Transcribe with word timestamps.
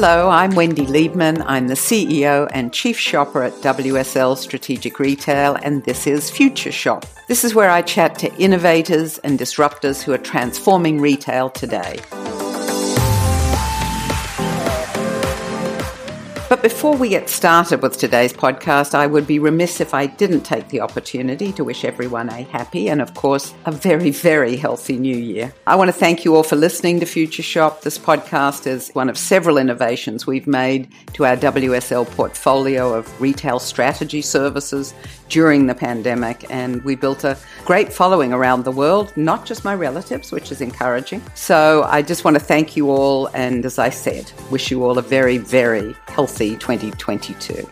Hello, 0.00 0.30
I'm 0.30 0.54
Wendy 0.54 0.86
Liebmann. 0.86 1.42
I'm 1.44 1.66
the 1.66 1.74
CEO 1.74 2.48
and 2.52 2.72
Chief 2.72 2.96
Shopper 2.96 3.42
at 3.42 3.52
WSL 3.54 4.36
Strategic 4.36 5.00
Retail, 5.00 5.56
and 5.56 5.82
this 5.82 6.06
is 6.06 6.30
Future 6.30 6.70
Shop. 6.70 7.04
This 7.26 7.42
is 7.42 7.52
where 7.52 7.68
I 7.68 7.82
chat 7.82 8.16
to 8.20 8.32
innovators 8.36 9.18
and 9.18 9.40
disruptors 9.40 10.00
who 10.00 10.12
are 10.12 10.18
transforming 10.18 11.00
retail 11.00 11.50
today. 11.50 11.98
But 16.48 16.62
before 16.62 16.96
we 16.96 17.10
get 17.10 17.28
started 17.28 17.82
with 17.82 17.98
today's 17.98 18.32
podcast, 18.32 18.94
I 18.94 19.06
would 19.06 19.26
be 19.26 19.38
remiss 19.38 19.82
if 19.82 19.92
I 19.92 20.06
didn't 20.06 20.44
take 20.44 20.68
the 20.68 20.80
opportunity 20.80 21.52
to 21.52 21.62
wish 21.62 21.84
everyone 21.84 22.30
a 22.30 22.40
happy 22.44 22.88
and, 22.88 23.02
of 23.02 23.12
course, 23.12 23.52
a 23.66 23.70
very, 23.70 24.10
very 24.10 24.56
healthy 24.56 24.96
new 24.96 25.14
year. 25.14 25.52
I 25.66 25.76
want 25.76 25.88
to 25.88 25.92
thank 25.92 26.24
you 26.24 26.34
all 26.34 26.42
for 26.42 26.56
listening 26.56 27.00
to 27.00 27.06
Future 27.06 27.42
Shop. 27.42 27.82
This 27.82 27.98
podcast 27.98 28.66
is 28.66 28.88
one 28.94 29.10
of 29.10 29.18
several 29.18 29.58
innovations 29.58 30.26
we've 30.26 30.46
made 30.46 30.90
to 31.12 31.26
our 31.26 31.36
WSL 31.36 32.06
portfolio 32.12 32.94
of 32.94 33.20
retail 33.20 33.58
strategy 33.58 34.22
services 34.22 34.94
during 35.28 35.66
the 35.66 35.74
pandemic, 35.74 36.44
and 36.50 36.82
we 36.84 36.94
built 36.94 37.24
a 37.24 37.36
great 37.64 37.92
following 37.92 38.32
around 38.32 38.64
the 38.64 38.72
world, 38.72 39.12
not 39.16 39.46
just 39.46 39.64
my 39.64 39.74
relatives, 39.74 40.32
which 40.32 40.50
is 40.50 40.60
encouraging. 40.60 41.22
So 41.34 41.84
I 41.84 42.02
just 42.02 42.24
want 42.24 42.34
to 42.36 42.42
thank 42.42 42.76
you 42.76 42.90
all, 42.90 43.26
and 43.34 43.64
as 43.64 43.78
I 43.78 43.90
said, 43.90 44.30
wish 44.50 44.70
you 44.70 44.84
all 44.84 44.98
a 44.98 45.02
very, 45.02 45.38
very 45.38 45.94
healthy 46.08 46.56
2022. 46.56 47.68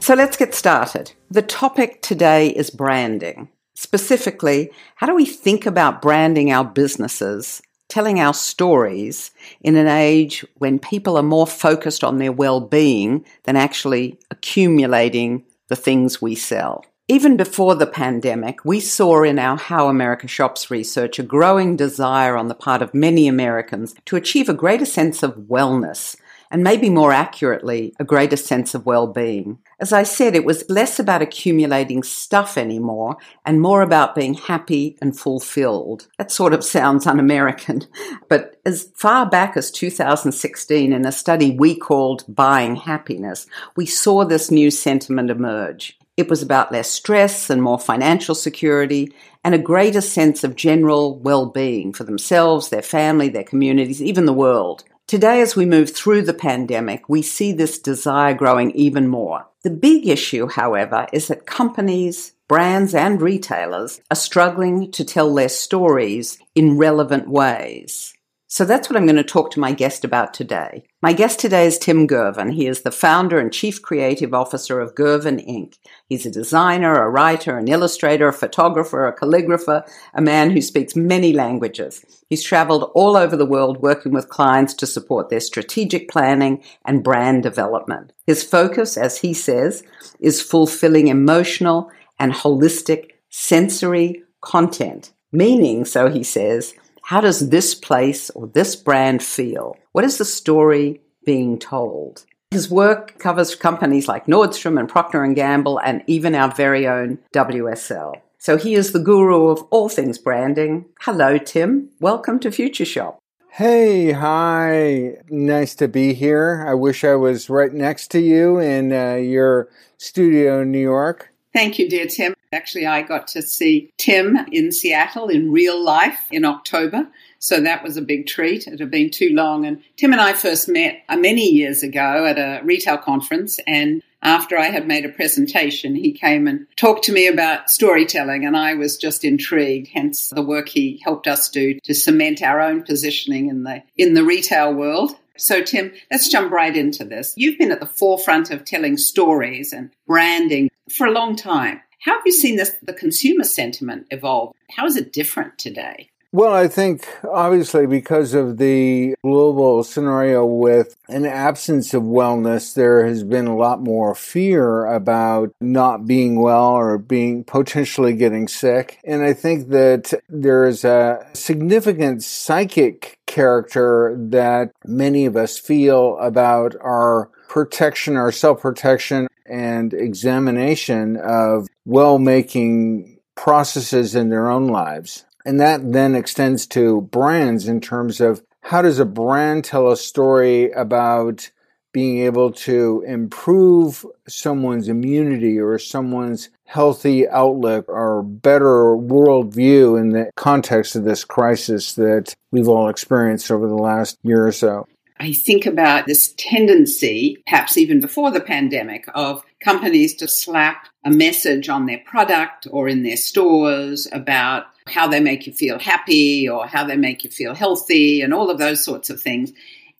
So 0.00 0.14
let's 0.14 0.36
get 0.36 0.54
started. 0.54 1.12
The 1.30 1.42
topic 1.42 2.00
today 2.02 2.50
is 2.50 2.70
branding. 2.70 3.48
Specifically, 3.74 4.70
how 4.94 5.06
do 5.06 5.14
we 5.14 5.26
think 5.26 5.66
about 5.66 6.00
branding 6.00 6.52
our 6.52 6.64
businesses, 6.64 7.60
telling 7.88 8.20
our 8.20 8.32
stories 8.32 9.32
in 9.60 9.76
an 9.76 9.86
age 9.86 10.44
when 10.58 10.78
people 10.78 11.16
are 11.16 11.22
more 11.22 11.46
focused 11.46 12.02
on 12.02 12.18
their 12.18 12.32
well 12.32 12.60
being 12.60 13.24
than 13.44 13.56
actually 13.56 14.18
accumulating 14.30 15.44
the 15.68 15.76
things 15.76 16.22
we 16.22 16.34
sell. 16.34 16.84
Even 17.08 17.36
before 17.36 17.76
the 17.76 17.86
pandemic, 17.86 18.64
we 18.64 18.80
saw 18.80 19.22
in 19.22 19.38
our 19.38 19.56
How 19.56 19.88
America 19.88 20.26
Shops 20.26 20.70
research 20.72 21.18
a 21.18 21.22
growing 21.22 21.76
desire 21.76 22.36
on 22.36 22.48
the 22.48 22.54
part 22.54 22.82
of 22.82 22.92
many 22.92 23.28
Americans 23.28 23.94
to 24.06 24.16
achieve 24.16 24.48
a 24.48 24.54
greater 24.54 24.84
sense 24.84 25.22
of 25.22 25.36
wellness 25.36 26.16
and 26.50 26.62
maybe 26.62 26.88
more 26.88 27.12
accurately, 27.12 27.94
a 27.98 28.04
greater 28.04 28.36
sense 28.36 28.74
of 28.74 28.86
well-being. 28.86 29.58
As 29.78 29.92
I 29.92 30.04
said, 30.04 30.34
it 30.34 30.44
was 30.44 30.68
less 30.70 30.98
about 30.98 31.22
accumulating 31.22 32.02
stuff 32.02 32.56
anymore 32.56 33.16
and 33.44 33.60
more 33.60 33.82
about 33.82 34.14
being 34.14 34.34
happy 34.34 34.96
and 35.00 35.18
fulfilled. 35.18 36.08
That 36.18 36.32
sort 36.32 36.54
of 36.54 36.64
sounds 36.64 37.06
un-American, 37.06 37.82
but 38.28 38.60
as 38.64 38.90
far 38.94 39.26
back 39.26 39.56
as 39.56 39.70
2016 39.70 40.92
in 40.92 41.04
a 41.04 41.12
study 41.12 41.56
we 41.58 41.76
called 41.76 42.24
Buying 42.28 42.76
Happiness, 42.76 43.46
we 43.76 43.86
saw 43.86 44.24
this 44.24 44.50
new 44.50 44.70
sentiment 44.70 45.30
emerge. 45.30 45.98
It 46.16 46.30
was 46.30 46.42
about 46.42 46.72
less 46.72 46.90
stress 46.90 47.50
and 47.50 47.62
more 47.62 47.78
financial 47.78 48.34
security 48.34 49.12
and 49.44 49.54
a 49.54 49.58
greater 49.58 50.00
sense 50.00 50.42
of 50.42 50.56
general 50.56 51.18
well-being 51.18 51.92
for 51.92 52.04
themselves, 52.04 52.70
their 52.70 52.82
family, 52.82 53.28
their 53.28 53.44
communities, 53.44 54.02
even 54.02 54.24
the 54.24 54.32
world. 54.32 54.84
Today, 55.06 55.40
as 55.40 55.54
we 55.54 55.66
move 55.66 55.94
through 55.94 56.22
the 56.22 56.34
pandemic, 56.34 57.08
we 57.08 57.22
see 57.22 57.52
this 57.52 57.78
desire 57.78 58.34
growing 58.34 58.72
even 58.72 59.06
more. 59.06 59.46
The 59.62 59.70
big 59.70 60.08
issue, 60.08 60.48
however, 60.48 61.06
is 61.12 61.28
that 61.28 61.46
companies, 61.46 62.32
brands, 62.48 62.92
and 62.92 63.22
retailers 63.22 64.00
are 64.10 64.16
struggling 64.16 64.90
to 64.90 65.04
tell 65.04 65.32
their 65.32 65.48
stories 65.48 66.38
in 66.56 66.76
relevant 66.76 67.28
ways. 67.28 68.14
So 68.56 68.64
that's 68.64 68.88
what 68.88 68.96
I'm 68.96 69.04
going 69.04 69.16
to 69.16 69.22
talk 69.22 69.50
to 69.50 69.60
my 69.60 69.72
guest 69.72 70.02
about 70.02 70.32
today. 70.32 70.84
My 71.02 71.12
guest 71.12 71.38
today 71.38 71.66
is 71.66 71.76
Tim 71.76 72.06
Girvin. 72.06 72.52
He 72.52 72.66
is 72.66 72.80
the 72.80 72.90
founder 72.90 73.38
and 73.38 73.52
chief 73.52 73.82
creative 73.82 74.32
officer 74.32 74.80
of 74.80 74.94
Girvin 74.94 75.36
Inc. 75.40 75.74
He's 76.08 76.24
a 76.24 76.30
designer, 76.30 76.94
a 76.94 77.10
writer, 77.10 77.58
an 77.58 77.68
illustrator, 77.68 78.28
a 78.28 78.32
photographer, 78.32 79.06
a 79.06 79.14
calligrapher, 79.14 79.86
a 80.14 80.22
man 80.22 80.52
who 80.52 80.62
speaks 80.62 80.96
many 80.96 81.34
languages. 81.34 82.02
He's 82.30 82.42
traveled 82.42 82.90
all 82.94 83.14
over 83.14 83.36
the 83.36 83.44
world 83.44 83.82
working 83.82 84.12
with 84.12 84.30
clients 84.30 84.72
to 84.76 84.86
support 84.86 85.28
their 85.28 85.40
strategic 85.40 86.08
planning 86.08 86.64
and 86.86 87.04
brand 87.04 87.42
development. 87.42 88.14
His 88.26 88.42
focus, 88.42 88.96
as 88.96 89.18
he 89.18 89.34
says, 89.34 89.82
is 90.18 90.40
fulfilling 90.40 91.08
emotional 91.08 91.90
and 92.18 92.32
holistic 92.32 93.10
sensory 93.28 94.22
content. 94.40 95.12
Meaning, 95.30 95.84
so 95.84 96.08
he 96.08 96.22
says, 96.22 96.72
how 97.06 97.20
does 97.20 97.50
this 97.50 97.72
place 97.72 98.30
or 98.30 98.48
this 98.48 98.74
brand 98.74 99.22
feel? 99.22 99.76
What 99.92 100.04
is 100.04 100.18
the 100.18 100.24
story 100.24 101.00
being 101.24 101.56
told? 101.56 102.26
His 102.50 102.68
work 102.68 103.16
covers 103.20 103.54
companies 103.54 104.08
like 104.08 104.26
Nordstrom 104.26 104.76
and 104.76 104.88
Procter 104.88 105.24
& 105.26 105.34
Gamble 105.34 105.78
and 105.78 106.02
even 106.08 106.34
our 106.34 106.52
very 106.52 106.84
own 106.84 107.18
WSL. 107.32 108.22
So 108.38 108.56
he 108.56 108.74
is 108.74 108.90
the 108.90 108.98
guru 108.98 109.50
of 109.50 109.62
all 109.70 109.88
things 109.88 110.18
branding. 110.18 110.86
Hello, 111.02 111.38
Tim. 111.38 111.90
Welcome 112.00 112.40
to 112.40 112.50
Future 112.50 112.84
Shop. 112.84 113.20
Hey, 113.50 114.10
hi. 114.10 115.18
Nice 115.30 115.76
to 115.76 115.86
be 115.86 116.12
here. 116.12 116.64
I 116.68 116.74
wish 116.74 117.04
I 117.04 117.14
was 117.14 117.48
right 117.48 117.72
next 117.72 118.10
to 118.10 118.20
you 118.20 118.58
in 118.58 118.92
uh, 118.92 119.14
your 119.14 119.68
studio 119.96 120.62
in 120.62 120.72
New 120.72 120.80
York. 120.80 121.32
Thank 121.56 121.78
you, 121.78 121.88
dear 121.88 122.06
Tim. 122.06 122.34
Actually, 122.52 122.84
I 122.84 123.00
got 123.00 123.28
to 123.28 123.40
see 123.40 123.90
Tim 123.96 124.36
in 124.52 124.70
Seattle 124.70 125.28
in 125.28 125.50
real 125.50 125.82
life 125.82 126.26
in 126.30 126.44
October. 126.44 127.08
So 127.38 127.62
that 127.62 127.82
was 127.82 127.96
a 127.96 128.02
big 128.02 128.26
treat. 128.26 128.66
It 128.66 128.78
had 128.78 128.90
been 128.90 129.10
too 129.10 129.30
long. 129.32 129.64
And 129.64 129.82
Tim 129.96 130.12
and 130.12 130.20
I 130.20 130.34
first 130.34 130.68
met 130.68 131.02
uh, 131.08 131.16
many 131.16 131.48
years 131.48 131.82
ago 131.82 132.26
at 132.26 132.36
a 132.36 132.62
retail 132.62 132.98
conference. 132.98 133.58
And 133.66 134.02
after 134.20 134.58
I 134.58 134.66
had 134.66 134.86
made 134.86 135.06
a 135.06 135.08
presentation, 135.08 135.94
he 135.94 136.12
came 136.12 136.46
and 136.46 136.66
talked 136.76 137.04
to 137.04 137.12
me 137.12 137.26
about 137.26 137.70
storytelling. 137.70 138.44
And 138.44 138.54
I 138.54 138.74
was 138.74 138.98
just 138.98 139.24
intrigued, 139.24 139.88
hence 139.94 140.28
the 140.28 140.42
work 140.42 140.68
he 140.68 141.00
helped 141.04 141.26
us 141.26 141.48
do 141.48 141.80
to 141.84 141.94
cement 141.94 142.42
our 142.42 142.60
own 142.60 142.82
positioning 142.82 143.48
in 143.48 143.62
the, 143.62 143.82
in 143.96 144.12
the 144.12 144.24
retail 144.24 144.74
world. 144.74 145.12
So, 145.38 145.62
Tim, 145.62 145.92
let's 146.10 146.28
jump 146.28 146.52
right 146.52 146.76
into 146.76 147.04
this. 147.04 147.32
You've 147.36 147.58
been 147.58 147.72
at 147.72 147.80
the 147.80 147.86
forefront 147.86 148.50
of 148.50 148.64
telling 148.66 148.98
stories 148.98 149.72
and 149.72 149.90
branding 150.06 150.68
for 150.90 151.06
a 151.06 151.12
long 151.12 151.36
time. 151.36 151.80
How 152.00 152.14
have 152.14 152.22
you 152.24 152.32
seen 152.32 152.56
this, 152.56 152.76
the 152.82 152.92
consumer 152.92 153.44
sentiment 153.44 154.06
evolve? 154.10 154.54
How 154.70 154.86
is 154.86 154.96
it 154.96 155.12
different 155.12 155.58
today? 155.58 156.10
Well, 156.32 156.52
I 156.52 156.68
think 156.68 157.08
obviously 157.24 157.86
because 157.86 158.34
of 158.34 158.58
the 158.58 159.14
global 159.24 159.82
scenario 159.82 160.44
with 160.44 160.94
an 161.08 161.24
absence 161.24 161.94
of 161.94 162.02
wellness, 162.02 162.74
there 162.74 163.06
has 163.06 163.24
been 163.24 163.46
a 163.46 163.56
lot 163.56 163.80
more 163.80 164.14
fear 164.14 164.84
about 164.84 165.54
not 165.62 166.06
being 166.06 166.38
well 166.38 166.72
or 166.72 166.98
being 166.98 167.42
potentially 167.42 168.12
getting 168.12 168.48
sick. 168.48 168.98
And 169.04 169.22
I 169.22 169.32
think 169.32 169.68
that 169.68 170.12
there 170.28 170.64
is 170.64 170.84
a 170.84 171.26
significant 171.32 172.22
psychic 172.22 173.18
character 173.26 174.14
that 174.28 174.72
many 174.84 175.24
of 175.24 175.36
us 175.36 175.56
feel 175.58 176.18
about 176.18 176.74
our 176.82 177.30
protection, 177.48 178.16
our 178.16 178.30
self 178.30 178.60
protection, 178.60 179.28
and 179.48 179.92
examination 179.92 181.16
of 181.16 181.68
well 181.84 182.18
making 182.18 183.18
processes 183.34 184.14
in 184.14 184.28
their 184.28 184.50
own 184.50 184.68
lives. 184.68 185.24
And 185.44 185.60
that 185.60 185.92
then 185.92 186.14
extends 186.14 186.66
to 186.68 187.02
brands 187.02 187.68
in 187.68 187.80
terms 187.80 188.20
of 188.20 188.42
how 188.62 188.82
does 188.82 188.98
a 188.98 189.04
brand 189.04 189.64
tell 189.64 189.92
a 189.92 189.96
story 189.96 190.72
about 190.72 191.50
being 191.92 192.18
able 192.18 192.52
to 192.52 193.02
improve 193.06 194.04
someone's 194.28 194.88
immunity 194.88 195.58
or 195.58 195.78
someone's 195.78 196.50
healthy 196.64 197.26
outlook 197.28 197.88
or 197.88 198.22
better 198.22 198.96
worldview 198.96 199.98
in 199.98 200.10
the 200.10 200.30
context 200.36 200.94
of 200.94 201.04
this 201.04 201.24
crisis 201.24 201.94
that 201.94 202.34
we've 202.50 202.68
all 202.68 202.88
experienced 202.88 203.50
over 203.50 203.66
the 203.66 203.74
last 203.74 204.18
year 204.22 204.46
or 204.46 204.52
so. 204.52 204.86
I 205.18 205.32
think 205.32 205.66
about 205.66 206.06
this 206.06 206.34
tendency, 206.36 207.42
perhaps 207.46 207.78
even 207.78 208.00
before 208.00 208.30
the 208.30 208.40
pandemic, 208.40 209.06
of 209.14 209.42
companies 209.60 210.14
to 210.16 210.28
slap 210.28 210.88
a 211.04 211.10
message 211.10 211.68
on 211.68 211.86
their 211.86 212.00
product 212.04 212.66
or 212.70 212.88
in 212.88 213.02
their 213.02 213.16
stores 213.16 214.06
about 214.12 214.64
how 214.86 215.08
they 215.08 215.20
make 215.20 215.46
you 215.46 215.52
feel 215.52 215.78
happy 215.78 216.48
or 216.48 216.66
how 216.66 216.84
they 216.84 216.96
make 216.96 217.24
you 217.24 217.30
feel 217.30 217.54
healthy 217.54 218.20
and 218.20 218.34
all 218.34 218.50
of 218.50 218.58
those 218.58 218.84
sorts 218.84 219.10
of 219.10 219.20
things. 219.20 219.52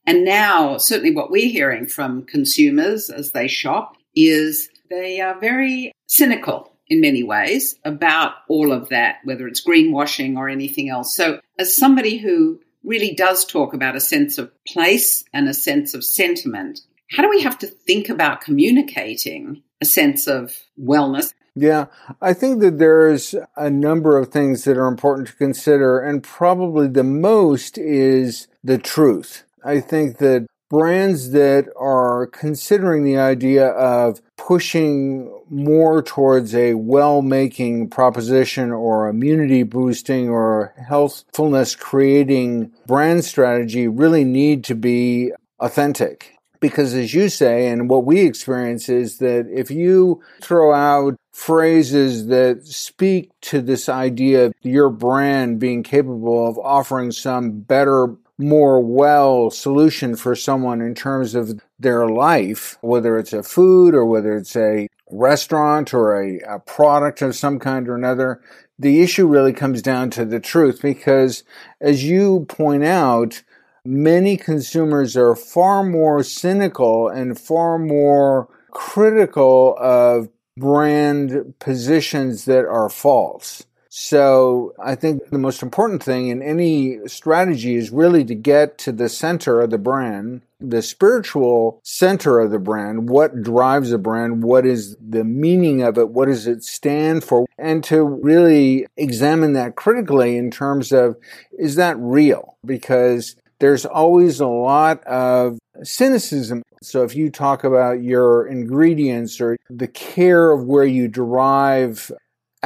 And 0.07 0.25
now, 0.25 0.77
certainly 0.77 1.15
what 1.15 1.31
we're 1.31 1.51
hearing 1.51 1.87
from 1.87 2.23
consumers 2.25 3.11
as 3.11 3.33
they 3.33 3.49
shop 3.49 3.97
is 4.15 4.69
they 4.89 5.21
are 5.21 5.39
very 5.41 5.93
cynical 6.07 6.73
in 6.89 7.01
many 7.01 7.25
ways 7.25 7.75
about 7.85 8.35
all 8.49 8.73
of 8.73 8.91
that, 8.91 9.17
whether 9.25 9.49
it's 9.49 9.67
greenwashing 9.67 10.37
or 10.37 10.49
anything 10.49 10.89
else. 10.89 11.15
So, 11.15 11.41
as 11.59 11.75
somebody 11.75 12.19
who 12.19 12.61
really 12.87 13.15
does 13.15 13.45
talk 13.45 13.75
about 13.75 13.97
a 13.97 14.01
sense 14.01 14.39
of 14.39 14.51
place 14.65 15.25
and 15.35 15.49
a 15.49 15.55
sense 15.55 15.93
of 15.93 16.05
sentiment, 16.05 16.81
how 17.11 17.23
do 17.23 17.29
we 17.29 17.43
have 17.43 17.59
to 17.59 17.67
think 17.67 18.09
about 18.09 18.41
communicating 18.41 19.63
a 19.81 19.85
sense 19.85 20.27
of 20.27 20.57
wellness? 20.81 21.35
Yeah, 21.55 21.87
I 22.21 22.35
think 22.35 22.61
that 22.61 22.79
there's 22.79 23.35
a 23.57 23.71
number 23.71 24.19
of 24.19 24.29
things 24.29 24.65
that 24.65 24.77
are 24.77 24.89
important 24.89 25.29
to 25.29 25.37
consider, 25.37 25.99
and 25.99 26.23
probably 26.23 26.87
the 26.87 27.05
most 27.05 27.79
is 27.79 28.47
the 28.63 28.79
truth. 28.79 29.45
I 29.65 29.81
think 29.81 30.19
that 30.19 30.47
brands 30.69 31.31
that 31.31 31.69
are 31.79 32.06
considering 32.25 33.03
the 33.03 33.19
idea 33.19 33.67
of 33.71 34.23
pushing 34.37 35.29
more 35.51 36.03
towards 36.03 36.55
a 36.55 36.75
well 36.75 37.21
making 37.21 37.91
proposition 37.91 38.71
or 38.71 39.09
immunity 39.09 39.65
boosting 39.65 40.29
or 40.29 40.73
healthfulness 40.89 41.75
creating 41.75 42.71
brand 42.87 43.25
strategy 43.25 43.89
really 43.89 44.25
need 44.25 44.63
to 44.65 44.77
be 44.77 45.33
authentic. 45.59 46.33
Because 46.61 46.95
as 46.95 47.13
you 47.13 47.29
say, 47.29 47.69
and 47.69 47.91
what 47.91 48.07
we 48.07 48.21
experience 48.21 48.89
is 48.89 49.19
that 49.19 49.47
if 49.53 49.71
you 49.71 50.23
throw 50.41 50.73
out 50.73 51.17
phrases 51.33 52.29
that 52.29 52.67
speak 52.67 53.31
to 53.43 53.61
this 53.61 53.91
idea 53.91 54.47
of 54.47 54.55
your 54.63 54.89
brand 54.89 55.59
being 55.59 55.83
capable 55.83 56.49
of 56.49 56.59
offering 56.59 57.13
some 57.13 57.61
better 57.61 58.17
more 58.39 58.81
well 58.81 59.51
solution 59.51 60.17
for 60.17 60.35
someone 60.35 60.81
in 60.81 60.95
terms 60.95 61.35
of 61.35 61.61
their 61.79 62.09
life, 62.09 62.77
whether 62.81 63.19
it's 63.19 63.33
a 63.33 63.43
food 63.43 63.95
or 63.95 64.05
whether 64.05 64.37
it's 64.37 64.57
a 64.57 64.89
restaurant 65.11 65.95
or 65.95 66.21
a, 66.21 66.41
a, 66.41 66.59
product 66.59 67.23
of 67.23 67.37
some 67.37 67.59
kind 67.59 67.89
or 67.89 67.95
another. 67.95 68.41
The 68.79 69.01
issue 69.01 69.27
really 69.27 69.53
comes 69.53 69.81
down 69.81 70.11
to 70.11 70.25
the 70.25 70.41
truth 70.41 70.83
because 70.83 71.45
as 71.81 72.05
you 72.05 72.45
point 72.49 72.85
out, 72.85 73.43
many 73.85 74.37
consumers 74.37 75.17
are 75.17 75.37
far 75.37 75.83
more 75.83 76.23
cynical 76.23 77.09
and 77.09 77.39
far 77.39 77.79
more 77.79 78.49
critical 78.71 79.77
of 79.79 80.29
brand 80.57 81.55
positions 81.59 82.45
that 82.47 82.67
are 82.67 82.89
false. 82.89 83.65
So 83.99 84.75
I 84.79 84.95
think 84.95 85.31
the 85.31 85.39
most 85.39 85.63
important 85.63 86.03
thing 86.03 86.29
in 86.29 86.43
any 86.43 86.99
strategy 87.07 87.77
is 87.77 87.91
really 87.91 88.27
to 88.27 88.35
get 88.35 88.77
to 88.81 88.93
the 88.93 89.09
center 89.09 89.63
of 89.63 89.71
the 89.71 89.79
brand, 89.79 90.43
the 90.61 90.83
spiritual 90.83 91.81
center 91.83 92.39
of 92.39 92.51
the 92.51 92.59
brand. 92.59 93.09
What 93.09 93.41
drives 93.43 93.93
a 93.93 93.99
brand? 93.99 94.45
What 94.45 94.67
is 94.67 94.99
the 95.01 95.25
meaning 95.25 95.81
of 95.81 95.97
it? 95.97 96.11
What 96.11 96.27
does 96.27 96.47
it 96.47 96.63
stand 96.63 97.25
for? 97.25 97.47
And 97.57 97.83
to 97.85 98.05
really 98.05 98.87
examine 98.99 99.55
that 99.55 99.77
critically 99.77 100.37
in 100.37 100.51
terms 100.51 100.93
of, 100.93 101.17
is 101.59 101.77
that 101.77 101.97
real? 101.99 102.59
Because 102.67 103.35
there's 103.61 103.87
always 103.87 104.41
a 104.41 104.47
lot 104.47 105.03
of 105.05 105.59
cynicism. 105.83 106.63
So 106.83 107.03
if 107.03 107.17
you 107.17 107.31
talk 107.31 107.65
about 107.65 108.03
your 108.03 108.47
ingredients 108.47 109.41
or 109.41 109.57
the 109.71 109.89
care 109.89 110.51
of 110.51 110.65
where 110.65 110.85
you 110.85 111.09
derive 111.09 112.13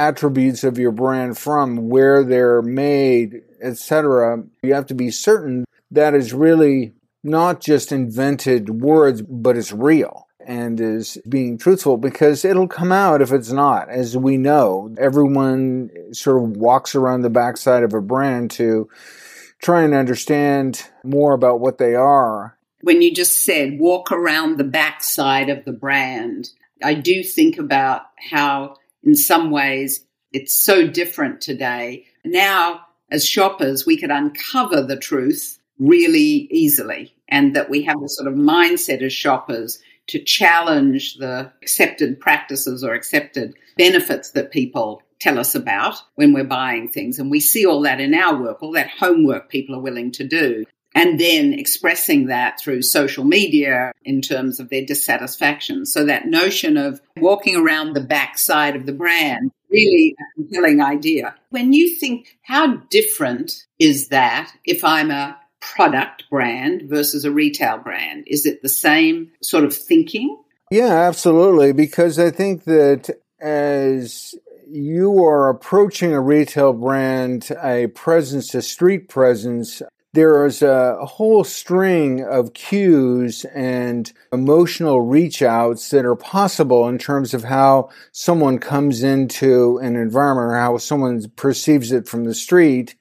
attributes 0.01 0.63
of 0.63 0.79
your 0.79 0.91
brand 0.91 1.37
from, 1.37 1.89
where 1.89 2.23
they're 2.23 2.61
made, 2.61 3.41
etc. 3.61 4.43
You 4.63 4.73
have 4.73 4.87
to 4.87 4.95
be 4.95 5.11
certain 5.11 5.65
that 5.91 6.15
is 6.15 6.33
really 6.33 6.93
not 7.23 7.61
just 7.61 7.91
invented 7.91 8.81
words, 8.81 9.21
but 9.21 9.57
it's 9.57 9.71
real 9.71 10.27
and 10.43 10.81
is 10.81 11.19
being 11.29 11.57
truthful 11.57 11.97
because 11.97 12.43
it'll 12.43 12.67
come 12.67 12.91
out 12.91 13.21
if 13.21 13.31
it's 13.31 13.51
not. 13.51 13.89
As 13.89 14.17
we 14.17 14.37
know, 14.37 14.93
everyone 14.97 15.91
sort 16.13 16.43
of 16.43 16.57
walks 16.57 16.95
around 16.95 17.21
the 17.21 17.29
backside 17.29 17.83
of 17.83 17.93
a 17.93 18.01
brand 18.01 18.49
to 18.51 18.89
try 19.59 19.83
and 19.83 19.93
understand 19.93 20.83
more 21.03 21.33
about 21.33 21.59
what 21.59 21.77
they 21.77 21.93
are. 21.93 22.57
When 22.81 23.03
you 23.03 23.13
just 23.13 23.43
said 23.43 23.79
walk 23.79 24.11
around 24.11 24.57
the 24.57 24.63
backside 24.63 25.49
of 25.49 25.65
the 25.65 25.73
brand, 25.73 26.49
I 26.83 26.95
do 26.95 27.21
think 27.23 27.59
about 27.59 28.01
how 28.31 28.77
in 29.03 29.15
some 29.15 29.51
ways 29.51 30.05
it's 30.31 30.55
so 30.55 30.87
different 30.87 31.41
today. 31.41 32.05
Now, 32.23 32.81
as 33.09 33.25
shoppers, 33.25 33.85
we 33.85 33.97
could 33.97 34.11
uncover 34.11 34.81
the 34.81 34.97
truth 34.97 35.59
really 35.79 36.47
easily, 36.51 37.13
and 37.27 37.55
that 37.55 37.69
we 37.69 37.83
have 37.83 37.99
the 37.99 38.07
sort 38.07 38.27
of 38.27 38.35
mindset 38.35 39.01
as 39.01 39.11
shoppers 39.11 39.81
to 40.07 40.19
challenge 40.19 41.15
the 41.15 41.51
accepted 41.61 42.19
practices 42.19 42.83
or 42.83 42.93
accepted 42.93 43.55
benefits 43.77 44.31
that 44.31 44.51
people 44.51 45.01
tell 45.19 45.37
us 45.37 45.53
about 45.55 46.01
when 46.15 46.33
we're 46.33 46.43
buying 46.43 46.87
things. 46.87 47.19
And 47.19 47.29
we 47.29 47.39
see 47.39 47.65
all 47.65 47.81
that 47.81 48.01
in 48.01 48.13
our 48.13 48.41
work, 48.41 48.61
all 48.61 48.71
that 48.73 48.89
homework 48.89 49.49
people 49.49 49.75
are 49.75 49.81
willing 49.81 50.11
to 50.13 50.27
do 50.27 50.65
and 50.93 51.19
then 51.19 51.53
expressing 51.53 52.27
that 52.27 52.59
through 52.59 52.81
social 52.81 53.23
media 53.23 53.91
in 54.03 54.21
terms 54.21 54.59
of 54.59 54.69
their 54.69 54.85
dissatisfaction. 54.85 55.85
So 55.85 56.05
that 56.05 56.27
notion 56.27 56.77
of 56.77 57.01
walking 57.17 57.55
around 57.55 57.93
the 57.93 58.01
backside 58.01 58.75
of 58.75 58.85
the 58.85 58.93
brand, 58.93 59.51
really 59.69 60.15
a 60.19 60.35
compelling 60.35 60.81
idea. 60.81 61.35
When 61.49 61.73
you 61.73 61.95
think 61.95 62.37
how 62.43 62.77
different 62.89 63.65
is 63.79 64.09
that 64.09 64.51
if 64.65 64.83
I'm 64.83 65.11
a 65.11 65.37
product 65.61 66.25
brand 66.29 66.83
versus 66.83 67.23
a 67.23 67.31
retail 67.31 67.77
brand? 67.77 68.25
Is 68.27 68.45
it 68.45 68.61
the 68.61 68.69
same 68.69 69.31
sort 69.41 69.63
of 69.63 69.73
thinking? 69.73 70.37
Yeah, 70.69 70.91
absolutely. 70.91 71.71
Because 71.71 72.19
I 72.19 72.31
think 72.31 72.65
that 72.65 73.09
as 73.39 74.35
you 74.67 75.23
are 75.23 75.49
approaching 75.49 76.13
a 76.13 76.21
retail 76.21 76.73
brand, 76.73 77.49
a 77.63 77.87
presence, 77.87 78.53
a 78.55 78.61
street 78.61 79.07
presence, 79.07 79.81
there 80.13 80.45
is 80.45 80.61
a 80.61 81.05
whole 81.05 81.43
string 81.43 82.21
of 82.23 82.53
cues 82.53 83.45
and 83.53 84.11
emotional 84.33 85.01
reach 85.01 85.41
outs 85.41 85.89
that 85.89 86.05
are 86.05 86.15
possible 86.15 86.87
in 86.89 86.97
terms 86.97 87.33
of 87.33 87.45
how 87.45 87.89
someone 88.11 88.59
comes 88.59 89.03
into 89.03 89.77
an 89.77 89.95
environment 89.95 90.51
or 90.51 90.55
how 90.57 90.77
someone 90.77 91.23
perceives 91.37 91.91
it 91.91 92.07
from 92.07 92.25
the 92.25 92.33
street. 92.33 92.95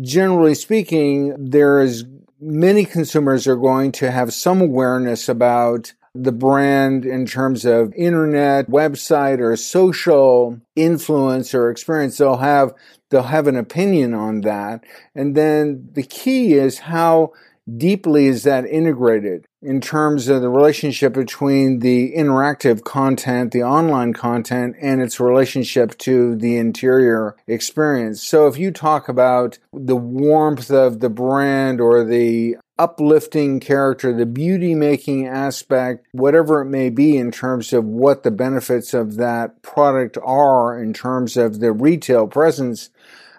Generally 0.00 0.56
speaking, 0.56 1.50
there 1.50 1.80
is 1.80 2.04
many 2.40 2.84
consumers 2.84 3.46
are 3.46 3.56
going 3.56 3.92
to 3.92 4.10
have 4.10 4.32
some 4.32 4.60
awareness 4.60 5.28
about 5.28 5.92
the 6.22 6.32
brand 6.32 7.04
in 7.04 7.26
terms 7.26 7.64
of 7.64 7.92
internet, 7.94 8.68
website, 8.68 9.40
or 9.40 9.56
social 9.56 10.60
influence 10.74 11.54
or 11.54 11.70
experience. 11.70 12.18
They'll 12.18 12.38
have 12.38 12.74
they'll 13.10 13.22
have 13.22 13.46
an 13.46 13.56
opinion 13.56 14.14
on 14.14 14.42
that. 14.42 14.84
And 15.14 15.34
then 15.34 15.88
the 15.92 16.02
key 16.02 16.54
is 16.54 16.78
how 16.78 17.32
deeply 17.76 18.26
is 18.26 18.44
that 18.44 18.64
integrated 18.64 19.44
in 19.60 19.80
terms 19.80 20.28
of 20.28 20.40
the 20.40 20.48
relationship 20.48 21.12
between 21.12 21.80
the 21.80 22.14
interactive 22.14 22.84
content, 22.84 23.52
the 23.52 23.62
online 23.62 24.12
content, 24.12 24.76
and 24.80 25.02
its 25.02 25.20
relationship 25.20 25.98
to 25.98 26.36
the 26.36 26.56
interior 26.56 27.36
experience. 27.46 28.22
So 28.22 28.46
if 28.46 28.56
you 28.56 28.70
talk 28.70 29.08
about 29.08 29.58
the 29.72 29.96
warmth 29.96 30.70
of 30.70 31.00
the 31.00 31.10
brand 31.10 31.80
or 31.80 32.04
the 32.04 32.56
uplifting 32.78 33.60
character, 33.60 34.12
the 34.12 34.26
beauty 34.26 34.74
making 34.74 35.26
aspect, 35.26 36.06
whatever 36.12 36.62
it 36.62 36.66
may 36.66 36.90
be 36.90 37.16
in 37.16 37.30
terms 37.30 37.72
of 37.72 37.84
what 37.84 38.22
the 38.22 38.30
benefits 38.30 38.94
of 38.94 39.16
that 39.16 39.62
product 39.62 40.16
are 40.22 40.80
in 40.80 40.92
terms 40.92 41.36
of 41.36 41.60
the 41.60 41.72
retail 41.72 42.26
presence, 42.26 42.90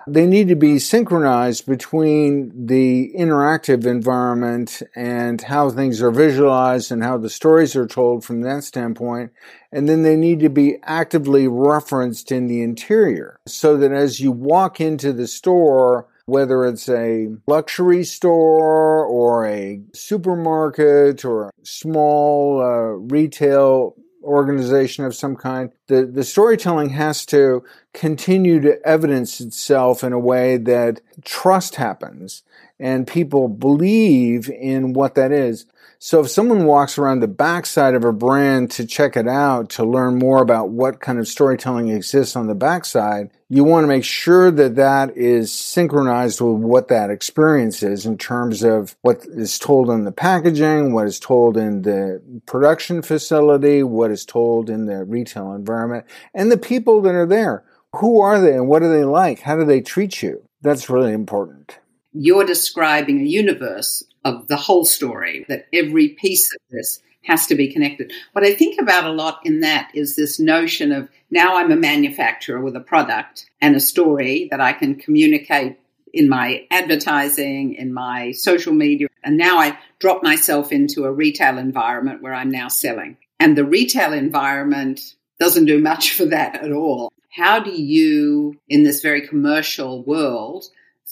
they 0.07 0.25
need 0.25 0.47
to 0.47 0.55
be 0.55 0.79
synchronized 0.79 1.65
between 1.65 2.67
the 2.67 3.11
interactive 3.15 3.85
environment 3.85 4.81
and 4.95 5.41
how 5.41 5.69
things 5.69 6.01
are 6.01 6.11
visualized 6.11 6.91
and 6.91 7.03
how 7.03 7.17
the 7.17 7.29
stories 7.29 7.75
are 7.75 7.87
told 7.87 8.25
from 8.25 8.41
that 8.41 8.63
standpoint. 8.63 9.31
And 9.71 9.87
then 9.87 10.01
they 10.01 10.15
need 10.15 10.39
to 10.39 10.49
be 10.49 10.77
actively 10.83 11.47
referenced 11.47 12.31
in 12.31 12.47
the 12.47 12.63
interior 12.63 13.39
so 13.45 13.77
that 13.77 13.91
as 13.91 14.19
you 14.19 14.31
walk 14.31 14.81
into 14.81 15.13
the 15.13 15.27
store, 15.27 16.07
whether 16.29 16.65
it's 16.65 16.87
a 16.89 17.27
luxury 17.47 18.03
store 18.03 19.05
or 19.05 19.45
a 19.45 19.81
supermarket 19.93 21.25
or 21.25 21.47
a 21.47 21.51
small 21.63 22.61
uh, 22.61 22.97
retail 23.13 23.95
organization 24.23 25.05
of 25.05 25.15
some 25.15 25.35
kind, 25.35 25.71
the, 25.87 26.05
the 26.05 26.23
storytelling 26.23 26.89
has 26.89 27.25
to 27.25 27.63
continue 27.93 28.59
to 28.59 28.77
evidence 28.85 29.39
itself 29.41 30.03
in 30.03 30.13
a 30.13 30.19
way 30.19 30.57
that 30.57 31.01
trust 31.23 31.75
happens 31.75 32.43
and 32.79 33.07
people 33.07 33.47
believe 33.47 34.49
in 34.49 34.93
what 34.93 35.15
that 35.15 35.31
is. 35.31 35.65
So 36.01 36.21
if 36.21 36.29
someone 36.29 36.63
walks 36.63 36.97
around 36.97 37.19
the 37.19 37.27
backside 37.27 37.93
of 37.93 38.05
a 38.05 38.13
brand 38.13 38.71
to 38.71 38.87
check 38.87 39.17
it 39.17 39.27
out, 39.27 39.71
to 39.71 39.83
learn 39.83 40.17
more 40.17 40.41
about 40.41 40.69
what 40.69 41.01
kind 41.01 41.19
of 41.19 41.27
storytelling 41.27 41.89
exists 41.89 42.37
on 42.37 42.47
the 42.47 42.55
backside, 42.55 43.31
you 43.49 43.65
want 43.65 43.83
to 43.83 43.89
make 43.89 44.05
sure 44.05 44.49
that 44.49 44.75
that 44.75 45.17
is 45.17 45.53
synchronized 45.53 46.39
with 46.39 46.55
what 46.55 46.87
that 46.87 47.09
experience 47.09 47.83
is 47.83 48.05
in 48.05 48.17
terms 48.17 48.63
of 48.63 48.95
what 49.01 49.25
is 49.25 49.59
told 49.59 49.89
in 49.89 50.05
the 50.05 50.13
packaging, 50.13 50.93
what 50.93 51.05
is 51.05 51.19
told 51.19 51.57
in 51.57 51.81
the 51.81 52.21
production 52.45 53.01
facility, 53.01 53.83
what 53.83 54.09
is 54.09 54.23
told 54.23 54.69
in 54.69 54.85
the 54.85 55.03
retail 55.03 55.51
environment, 55.51 56.05
and 56.33 56.49
the 56.49 56.57
people 56.57 57.01
that 57.01 57.13
are 57.13 57.25
there. 57.25 57.65
Who 57.97 58.21
are 58.21 58.39
they 58.39 58.53
and 58.53 58.69
what 58.69 58.83
are 58.83 58.97
they 58.97 59.03
like? 59.03 59.41
How 59.41 59.57
do 59.57 59.65
they 59.65 59.81
treat 59.81 60.21
you? 60.21 60.47
That's 60.61 60.89
really 60.89 61.11
important. 61.11 61.79
You're 62.13 62.45
describing 62.45 63.21
a 63.21 63.25
universe 63.25 64.03
of 64.25 64.47
the 64.47 64.57
whole 64.57 64.85
story, 64.85 65.45
that 65.47 65.67
every 65.73 66.09
piece 66.09 66.53
of 66.53 66.61
this 66.71 67.01
has 67.23 67.47
to 67.47 67.55
be 67.55 67.71
connected. 67.71 68.11
What 68.33 68.43
I 68.45 68.53
think 68.53 68.79
about 68.79 69.05
a 69.05 69.11
lot 69.11 69.41
in 69.45 69.59
that 69.59 69.91
is 69.93 70.15
this 70.15 70.39
notion 70.39 70.91
of 70.91 71.09
now 71.29 71.57
I'm 71.57 71.71
a 71.71 71.75
manufacturer 71.75 72.59
with 72.59 72.75
a 72.75 72.81
product 72.81 73.45
and 73.61 73.75
a 73.75 73.79
story 73.79 74.47
that 74.51 74.61
I 74.61 74.73
can 74.73 74.95
communicate 74.95 75.77
in 76.11 76.27
my 76.27 76.65
advertising, 76.71 77.75
in 77.75 77.93
my 77.93 78.31
social 78.31 78.73
media, 78.73 79.07
and 79.23 79.37
now 79.37 79.59
I 79.59 79.77
drop 79.99 80.23
myself 80.23 80.71
into 80.71 81.05
a 81.05 81.11
retail 81.11 81.57
environment 81.57 82.21
where 82.21 82.33
I'm 82.33 82.49
now 82.49 82.67
selling. 82.67 83.17
And 83.39 83.57
the 83.57 83.65
retail 83.65 84.13
environment 84.13 85.15
doesn't 85.39 85.65
do 85.65 85.79
much 85.79 86.11
for 86.17 86.25
that 86.25 86.63
at 86.63 86.71
all. 86.71 87.11
How 87.31 87.59
do 87.59 87.71
you, 87.71 88.59
in 88.67 88.83
this 88.83 89.01
very 89.01 89.27
commercial 89.27 90.03
world, 90.03 90.65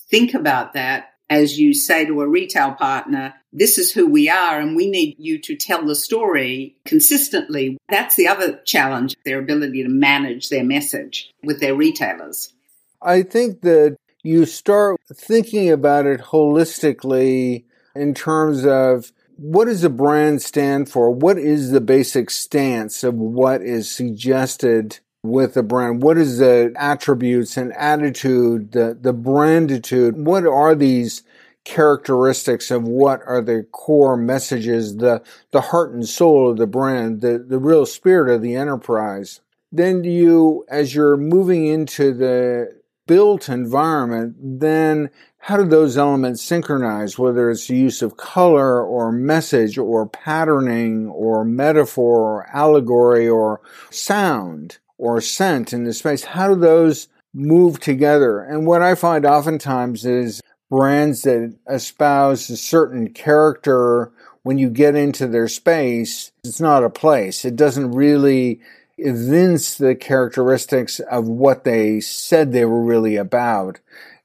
think 0.09 0.33
about 0.33 0.73
that 0.73 1.13
as 1.29 1.59
you 1.59 1.73
say 1.73 2.05
to 2.05 2.21
a 2.21 2.27
retail 2.27 2.73
partner, 2.73 3.33
this 3.51 3.77
is 3.77 3.91
who 3.91 4.07
we 4.07 4.29
are 4.29 4.59
and 4.59 4.75
we 4.75 4.89
need 4.89 5.15
you 5.19 5.39
to 5.39 5.55
tell 5.55 5.85
the 5.85 5.95
story 5.95 6.77
consistently. 6.85 7.77
That's 7.89 8.15
the 8.15 8.27
other 8.27 8.61
challenge, 8.65 9.15
their 9.25 9.39
ability 9.39 9.83
to 9.83 9.89
manage 9.89 10.49
their 10.49 10.63
message 10.63 11.33
with 11.43 11.59
their 11.59 11.75
retailers. 11.75 12.53
I 13.01 13.23
think 13.23 13.61
that 13.61 13.97
you 14.23 14.45
start 14.45 14.99
thinking 15.13 15.69
about 15.69 16.05
it 16.05 16.21
holistically 16.21 17.65
in 17.95 18.13
terms 18.13 18.65
of 18.65 19.11
what 19.35 19.65
does 19.65 19.83
a 19.83 19.89
brand 19.89 20.41
stand 20.41 20.89
for? 20.89 21.11
What 21.11 21.37
is 21.37 21.71
the 21.71 21.81
basic 21.81 22.29
stance 22.29 23.03
of 23.03 23.15
what 23.15 23.61
is 23.61 23.93
suggested 23.93 24.99
with 25.29 25.53
the 25.53 25.63
brand? 25.63 26.01
What 26.01 26.17
is 26.17 26.39
the 26.39 26.73
attributes 26.75 27.57
and 27.57 27.73
attitude, 27.73 28.71
the, 28.71 28.97
the 28.99 29.13
branditude? 29.13 30.15
What 30.17 30.45
are 30.45 30.75
these 30.75 31.23
characteristics 31.63 32.71
of 32.71 32.83
what 32.83 33.21
are 33.25 33.41
the 33.41 33.67
core 33.71 34.15
messages, 34.15 34.97
the, 34.97 35.21
the 35.51 35.61
heart 35.61 35.91
and 35.91 36.07
soul 36.07 36.49
of 36.49 36.57
the 36.57 36.67
brand, 36.67 37.21
the, 37.21 37.37
the 37.37 37.59
real 37.59 37.85
spirit 37.85 38.33
of 38.33 38.41
the 38.41 38.55
enterprise? 38.55 39.41
Then 39.71 40.03
you, 40.03 40.65
as 40.69 40.95
you're 40.95 41.17
moving 41.17 41.67
into 41.67 42.13
the 42.13 42.77
built 43.05 43.49
environment, 43.49 44.35
then 44.39 45.09
how 45.39 45.57
do 45.57 45.65
those 45.65 45.97
elements 45.97 46.41
synchronize, 46.41 47.17
whether 47.17 47.49
it's 47.49 47.69
use 47.69 48.01
of 48.01 48.17
color 48.17 48.83
or 48.83 49.11
message 49.11 49.77
or 49.77 50.07
patterning 50.07 51.07
or 51.07 51.45
metaphor 51.45 52.19
or 52.19 52.49
allegory 52.53 53.29
or 53.29 53.61
sound 53.89 54.77
or 54.97 55.21
scent 55.21 55.73
in 55.73 55.83
the 55.83 55.93
space? 55.93 56.23
How 56.23 56.47
do 56.47 56.59
those 56.59 57.07
move 57.33 57.79
together? 57.79 58.41
And 58.41 58.65
what 58.65 58.81
I 58.81 58.95
find 58.95 59.25
oftentimes 59.25 60.05
is 60.05 60.41
brands 60.69 61.23
that 61.23 61.55
espouse 61.69 62.49
a 62.49 62.57
certain 62.57 63.09
character 63.09 64.11
when 64.43 64.57
you 64.57 64.69
get 64.69 64.95
into 64.95 65.27
their 65.27 65.49
space, 65.49 66.31
it's 66.45 66.61
not 66.61 66.83
a 66.83 66.89
place. 66.89 67.43
It 67.43 67.57
doesn't 67.57 67.91
really 67.91 68.61
evince 68.97 69.75
the 69.75 69.93
characteristics 69.93 70.99
of 71.01 71.27
what 71.27 71.65
they 71.65 71.99
said 71.99 72.51
they 72.51 72.63
were 72.63 72.81
really 72.81 73.17
about. 73.17 73.79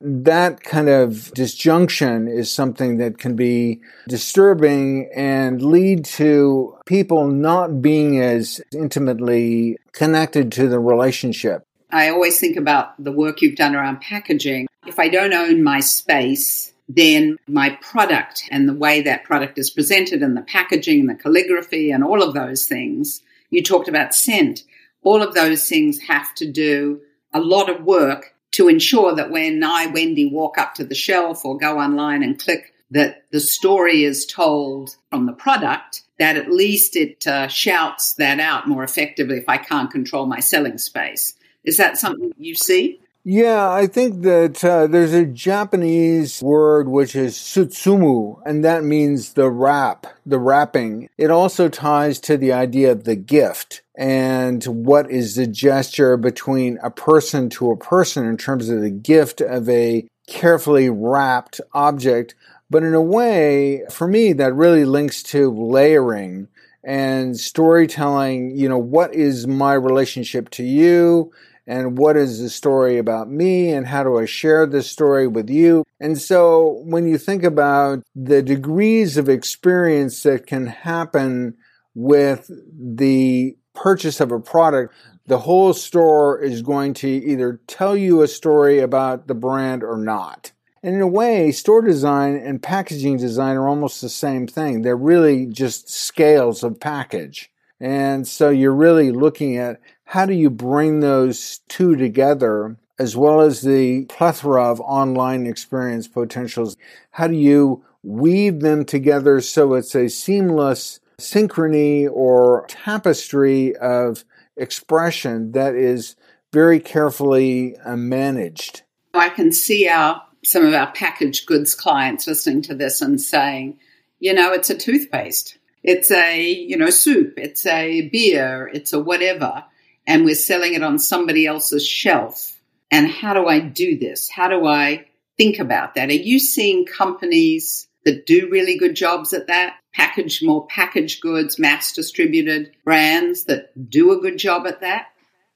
That 0.05 0.65
kind 0.65 0.89
of 0.89 1.33
disjunction 1.33 2.27
is 2.27 2.53
something 2.53 2.97
that 2.97 3.19
can 3.19 3.37
be 3.37 3.81
disturbing 4.09 5.09
and 5.15 5.63
lead 5.63 6.05
to 6.07 6.77
people 6.87 7.29
not 7.29 7.81
being 7.81 8.21
as 8.21 8.61
intimately 8.73 9.79
connected 9.93 10.51
to 10.53 10.67
the 10.67 10.81
relationship. 10.81 11.65
I 11.93 12.09
always 12.09 12.41
think 12.41 12.57
about 12.57 13.03
the 13.03 13.13
work 13.13 13.43
you've 13.43 13.55
done 13.55 13.77
around 13.77 14.01
packaging. 14.01 14.67
If 14.87 14.99
I 14.99 15.09
don't 15.09 15.35
own 15.35 15.63
my 15.63 15.79
space, 15.79 16.73
then 16.89 17.37
my 17.47 17.79
product 17.81 18.49
and 18.51 18.69
the 18.69 18.75
way 18.75 19.03
that 19.03 19.23
product 19.23 19.57
is 19.57 19.71
presented 19.71 20.21
and 20.21 20.37
the 20.37 20.43
packaging, 20.43 21.01
and 21.01 21.11
the 21.11 21.15
calligraphy 21.15 21.93
and 21.93 22.03
all 22.03 22.23
of 22.23 22.35
those 22.35 22.67
things 22.67 23.23
you 23.51 23.63
talked 23.63 23.89
about 23.89 24.15
scent. 24.15 24.65
All 25.03 25.23
of 25.23 25.35
those 25.35 25.69
things 25.69 26.01
have 26.01 26.35
to 26.37 26.51
do 26.51 27.01
a 27.33 27.41
lot 27.41 27.71
of 27.71 27.85
work 27.85 28.32
to 28.53 28.69
ensure 28.69 29.15
that 29.15 29.31
when 29.31 29.63
I, 29.65 29.87
Wendy, 29.87 30.27
walk 30.27 30.59
up 30.59 30.75
to 30.75 30.85
the 30.85 30.95
shelf 30.95 31.45
or 31.45 31.57
go 31.57 31.79
online 31.79 32.23
and 32.23 32.39
click 32.39 32.73
that 32.91 33.25
the 33.31 33.41
story 33.41 34.05
is 34.05 34.27
told 34.27 34.97
from 35.11 35.27
the 35.27 35.33
product, 35.33 36.03
that 36.19 36.37
at 36.37 36.53
least 36.53 36.95
it 36.95 37.27
uh, 37.27 37.49
shouts 37.49 38.15
that 38.15 38.39
out 38.39 38.69
more 38.69 38.85
effectively 38.85 39.39
if 39.39 39.49
I 39.49 39.57
can't 39.57 39.91
control 39.91 40.27
my 40.27 40.41
selling 40.41 40.79
space. 40.79 41.35
Is 41.65 41.79
that 41.79 41.97
something 41.97 42.33
you 42.39 42.55
see? 42.55 43.01
Yeah, 43.25 43.71
I 43.71 43.87
think 43.87 44.23
that 44.23 44.65
uh, 44.65 44.89
there's 44.89 45.13
a 45.15 45.25
Japanese 45.25 46.43
word 46.43 46.89
which 46.89 47.15
is 47.15 47.37
tsutsumu, 47.37 48.43
and 48.45 48.65
that 48.65 48.83
means 48.83 49.35
the 49.35 49.49
wrap, 49.49 50.07
the 50.27 50.41
wrapping. 50.41 51.09
It 51.17 51.31
also 51.31 51.69
ties 51.69 52.19
to 52.21 52.37
the 52.37 52.53
idea 52.53 52.91
of 52.91 53.05
the 53.05 53.15
gift 53.15 53.82
and 53.97 54.65
what 54.65 55.11
is 55.11 55.37
the 55.37 55.47
gesture 55.47 56.17
between 56.17 56.79
a 56.83 56.91
person 56.91 57.51
to 57.51 57.71
a 57.71 57.77
person 57.77 58.27
in 58.27 58.37
terms 58.37 58.69
of 58.69 58.81
the 58.81 58.91
gift 58.91 59.41
of 59.41 59.69
a 59.69 60.07
carefully 60.27 60.89
wrapped 60.89 61.61
object. 61.75 62.35
But 62.71 62.83
in 62.83 62.95
a 62.95 63.03
way, 63.03 63.83
for 63.91 64.09
me, 64.09 64.33
that 64.35 64.55
really 64.55 64.85
links 64.85 65.23
to 65.25 65.51
layering 65.51 66.49
and 66.83 67.39
storytelling. 67.39 68.57
You 68.57 68.69
know, 68.69 68.79
what 68.79 69.15
is 69.15 69.47
my 69.47 69.75
relationship 69.75 70.51
to 70.51 70.63
you? 70.63 71.33
and 71.67 71.97
what 71.97 72.17
is 72.17 72.41
the 72.41 72.51
story 72.51 72.99
about 72.99 73.31
me 73.31 73.71
and 73.71 73.87
how 73.87 74.03
do 74.03 74.19
I 74.19 74.25
share 74.25 74.67
this 74.67 74.91
story 74.91 75.29
with 75.29 75.49
you. 75.49 75.85
And 76.01 76.21
so 76.21 76.83
when 76.85 77.07
you 77.07 77.19
think 77.19 77.45
about 77.45 78.03
the 78.17 78.43
degrees 78.43 79.17
of 79.17 79.29
experience 79.29 80.23
that 80.25 80.47
can 80.47 80.67
happen 80.67 81.55
with 81.95 82.51
the 82.77 83.57
purchase 83.75 84.21
of 84.21 84.33
a 84.33 84.41
product, 84.41 84.95
the 85.27 85.39
whole 85.39 85.73
store 85.73 86.41
is 86.41 86.63
going 86.63 86.95
to 86.95 87.09
either 87.09 87.61
tell 87.67 87.97
you 87.97 88.23
a 88.23 88.29
story 88.29 88.81
about 88.81 89.29
the 89.29 89.35
brand 89.35 89.83
or 89.83 89.97
not. 89.97 90.53
And 90.83 90.97
in 90.97 91.01
a 91.01 91.07
way, 91.07 91.53
store 91.53 91.83
design 91.83 92.35
and 92.35 92.63
packaging 92.63 93.19
design 93.19 93.57
are 93.57 93.69
almost 93.69 94.01
the 94.01 94.09
same 94.09 94.49
thing. 94.49 94.83
They're 94.83 94.97
really 94.97 95.47
just 95.47 95.89
scales 95.89 96.65
of 96.65 96.81
package. 96.81 97.51
And 97.79 98.27
so 98.27 98.51
you're 98.51 98.75
really 98.75 99.13
looking 99.13 99.57
at 99.57 99.81
how 100.05 100.27
do 100.27 100.35
you 100.35 100.51
bring 100.51 101.01
those 101.01 101.61
two 101.69 101.97
together 101.97 102.77
as 102.99 103.17
well 103.17 103.41
as 103.41 103.63
the 103.63 104.05
plethora 104.07 104.71
of 104.71 104.81
online 104.81 105.47
experience 105.47 106.09
potentials? 106.09 106.77
How 107.13 107.29
do 107.29 107.35
you 107.35 107.85
weave 108.03 108.61
them 108.61 108.85
together 108.85 109.41
so 109.41 109.75
it's 109.75 109.95
a 109.95 110.09
seamless 110.09 111.01
synchrony 111.23 112.09
or 112.11 112.67
tapestry 112.69 113.77
of 113.77 114.25
expression 114.57 115.53
that 115.53 115.75
is 115.75 116.17
very 116.53 116.81
carefully 116.81 117.77
uh, 117.79 117.97
managed? 117.97 118.83
I 119.15 119.29
can 119.29 119.53
see 119.53 119.89
our 119.89 120.23
some 120.45 120.65
of 120.65 120.75
our 120.75 120.91
packaged 120.93 121.47
goods 121.47 121.75
clients 121.75 122.27
listening 122.27 122.63
to 122.63 122.75
this 122.75 123.01
and 123.01 123.21
saying, 123.21 123.79
you 124.19 124.35
know, 124.35 124.53
it's 124.53 124.71
a 124.71 124.77
toothpaste. 124.77 125.57
It's 125.85 126.11
a, 126.11 126.51
you 126.51 126.77
know, 126.77 126.91
soup, 126.91 127.35
it's 127.37 127.67
a 127.67 128.09
beer, 128.09 128.71
it's 128.73 128.93
a 128.93 129.01
whatever, 129.01 129.65
and 130.07 130.25
we're 130.25 130.35
selling 130.35 130.75
it 130.75 130.83
on 130.83 130.99
somebody 130.99 131.47
else's 131.47 131.87
shelf. 131.87 132.61
And 132.91 133.09
how 133.09 133.35
do 133.35 133.47
I 133.47 133.61
do 133.61 133.99
this? 133.99 134.29
How 134.29 134.49
do 134.49 134.67
I 134.67 135.07
think 135.37 135.59
about 135.59 135.95
that? 135.95 136.09
Are 136.09 136.13
you 136.13 136.39
seeing 136.39 136.87
companies 136.87 137.89
that 138.05 138.27
do 138.27 138.49
really 138.51 138.77
good 138.79 138.95
jobs 138.95 139.33
at 139.33 139.47
that? 139.47 139.77
Package 139.95 140.43
more 140.43 140.67
packaged 140.67 141.21
goods, 141.21 141.59
mass 141.59 141.93
distributed 141.93 142.73
brands 142.85 143.45
that 143.45 143.91
do 143.91 144.13
a 144.13 144.21
good 144.21 144.39
job 144.39 144.67
at 144.67 144.81
that? 144.81 145.09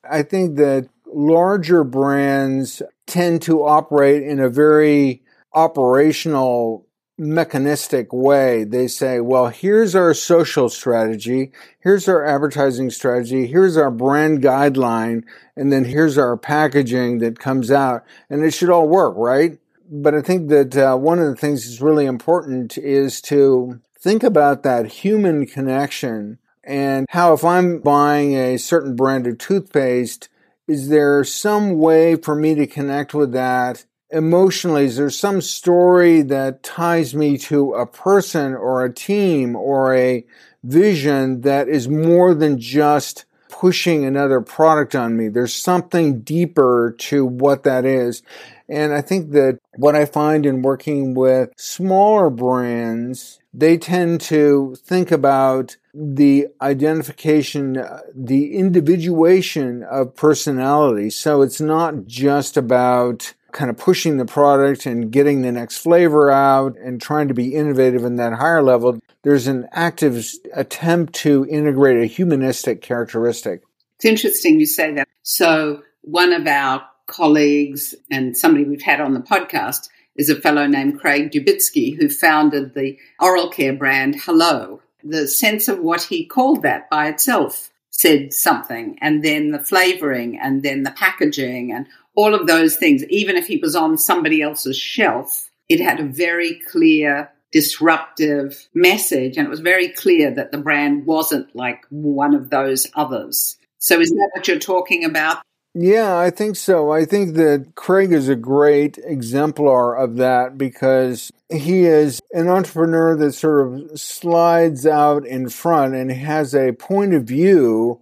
I 0.08 0.22
think 0.22 0.56
that 0.56 0.88
larger 1.06 1.84
brands 1.84 2.82
tend 3.06 3.42
to 3.42 3.64
operate 3.64 4.22
in 4.22 4.40
a 4.40 4.48
very 4.48 5.22
operational 5.54 6.86
mechanistic 7.18 8.12
way. 8.12 8.64
They 8.64 8.88
say, 8.88 9.20
well, 9.20 9.48
here's 9.48 9.94
our 9.94 10.12
social 10.12 10.68
strategy. 10.68 11.52
Here's 11.80 12.08
our 12.08 12.24
advertising 12.24 12.90
strategy. 12.90 13.46
Here's 13.46 13.76
our 13.76 13.90
brand 13.90 14.42
guideline. 14.42 15.24
And 15.56 15.72
then 15.72 15.84
here's 15.84 16.18
our 16.18 16.36
packaging 16.36 17.18
that 17.18 17.38
comes 17.38 17.70
out 17.70 18.04
and 18.28 18.44
it 18.44 18.52
should 18.52 18.70
all 18.70 18.88
work, 18.88 19.14
right? 19.16 19.58
But 19.90 20.14
I 20.14 20.20
think 20.22 20.48
that 20.48 20.76
uh, 20.76 20.96
one 20.96 21.18
of 21.18 21.26
the 21.26 21.36
things 21.36 21.64
that's 21.64 21.80
really 21.80 22.06
important 22.06 22.76
is 22.76 23.20
to 23.22 23.80
think 23.98 24.22
about 24.22 24.62
that 24.62 24.86
human 24.86 25.46
connection 25.46 26.38
and 26.66 27.06
how 27.10 27.32
if 27.32 27.44
I'm 27.44 27.78
buying 27.78 28.34
a 28.34 28.56
certain 28.58 28.96
brand 28.96 29.26
of 29.26 29.38
toothpaste, 29.38 30.28
is 30.66 30.88
there 30.88 31.22
some 31.22 31.78
way 31.78 32.16
for 32.16 32.34
me 32.34 32.56
to 32.56 32.66
connect 32.66 33.14
with 33.14 33.30
that 33.32 33.84
emotionally? 34.10 34.86
Is 34.86 34.96
there 34.96 35.10
some 35.10 35.40
story 35.40 36.22
that 36.22 36.64
ties 36.64 37.14
me 37.14 37.38
to 37.38 37.74
a 37.74 37.86
person 37.86 38.54
or 38.54 38.84
a 38.84 38.92
team 38.92 39.54
or 39.54 39.94
a 39.94 40.26
vision 40.64 41.42
that 41.42 41.68
is 41.68 41.88
more 41.88 42.34
than 42.34 42.58
just 42.58 43.24
pushing 43.48 44.04
another 44.04 44.40
product 44.40 44.94
on 44.94 45.16
me? 45.16 45.28
There's 45.28 45.54
something 45.54 46.20
deeper 46.20 46.94
to 46.98 47.24
what 47.24 47.62
that 47.64 47.84
is. 47.84 48.22
And 48.68 48.92
I 48.92 49.00
think 49.00 49.30
that 49.32 49.58
what 49.76 49.94
I 49.94 50.04
find 50.04 50.44
in 50.44 50.62
working 50.62 51.14
with 51.14 51.52
smaller 51.56 52.30
brands, 52.30 53.38
they 53.54 53.78
tend 53.78 54.20
to 54.22 54.76
think 54.84 55.12
about 55.12 55.76
the 55.94 56.48
identification, 56.60 57.78
uh, 57.78 58.00
the 58.14 58.54
individuation 58.54 59.82
of 59.84 60.16
personality. 60.16 61.10
So 61.10 61.42
it's 61.42 61.60
not 61.60 62.06
just 62.06 62.56
about 62.56 63.34
kind 63.52 63.70
of 63.70 63.76
pushing 63.76 64.16
the 64.16 64.26
product 64.26 64.86
and 64.86 65.10
getting 65.10 65.42
the 65.42 65.52
next 65.52 65.78
flavor 65.78 66.30
out 66.30 66.76
and 66.78 67.00
trying 67.00 67.28
to 67.28 67.34
be 67.34 67.54
innovative 67.54 68.04
in 68.04 68.16
that 68.16 68.34
higher 68.34 68.62
level, 68.62 68.98
there's 69.22 69.46
an 69.46 69.68
active 69.72 70.26
attempt 70.54 71.14
to 71.14 71.46
integrate 71.48 72.02
a 72.02 72.06
humanistic 72.06 72.82
characteristic. 72.82 73.62
It's 73.96 74.04
interesting 74.04 74.60
you 74.60 74.66
say 74.66 74.92
that. 74.94 75.08
So, 75.22 75.82
one 76.02 76.32
of 76.32 76.46
our 76.46 76.86
colleagues 77.06 77.94
and 78.10 78.36
somebody 78.36 78.64
we've 78.64 78.82
had 78.82 79.00
on 79.00 79.14
the 79.14 79.20
podcast 79.20 79.88
is 80.16 80.28
a 80.28 80.40
fellow 80.40 80.66
named 80.66 81.00
Craig 81.00 81.30
Dubitsky 81.30 81.96
who 81.96 82.08
founded 82.08 82.74
the 82.74 82.98
oral 83.20 83.50
care 83.50 83.72
brand 83.72 84.16
Hello. 84.20 84.80
The 85.02 85.28
sense 85.28 85.68
of 85.68 85.78
what 85.78 86.02
he 86.02 86.26
called 86.26 86.62
that 86.62 86.90
by 86.90 87.08
itself 87.08 87.70
said 87.90 88.32
something, 88.32 88.98
and 89.00 89.24
then 89.24 89.52
the 89.52 89.58
flavoring, 89.58 90.38
and 90.38 90.62
then 90.62 90.82
the 90.82 90.90
packaging, 90.90 91.72
and 91.72 91.86
all 92.16 92.34
of 92.34 92.46
those 92.46 92.76
things, 92.76 93.04
even 93.04 93.36
if 93.36 93.46
he 93.46 93.58
was 93.58 93.76
on 93.76 93.98
somebody 93.98 94.42
else's 94.42 94.76
shelf, 94.76 95.50
it 95.68 95.80
had 95.80 96.00
a 96.00 96.04
very 96.04 96.60
clear 96.70 97.30
disruptive 97.52 98.68
message. 98.74 99.36
And 99.36 99.46
it 99.46 99.50
was 99.50 99.60
very 99.60 99.88
clear 99.88 100.34
that 100.34 100.50
the 100.50 100.58
brand 100.58 101.06
wasn't 101.06 101.54
like 101.54 101.84
one 101.90 102.34
of 102.34 102.50
those 102.50 102.86
others. 102.94 103.56
So 103.78 104.00
is 104.00 104.10
that 104.10 104.30
what 104.34 104.48
you're 104.48 104.58
talking 104.58 105.04
about? 105.04 105.38
Yeah, 105.78 106.16
I 106.18 106.30
think 106.30 106.56
so. 106.56 106.90
I 106.90 107.04
think 107.04 107.34
that 107.34 107.72
Craig 107.74 108.10
is 108.10 108.30
a 108.30 108.34
great 108.34 108.98
exemplar 109.04 109.94
of 109.94 110.16
that 110.16 110.56
because 110.56 111.30
he 111.50 111.84
is 111.84 112.18
an 112.32 112.48
entrepreneur 112.48 113.14
that 113.16 113.34
sort 113.34 113.66
of 113.66 114.00
slides 114.00 114.86
out 114.86 115.26
in 115.26 115.50
front 115.50 115.94
and 115.94 116.10
has 116.10 116.54
a 116.54 116.72
point 116.72 117.12
of 117.12 117.24
view, 117.24 118.00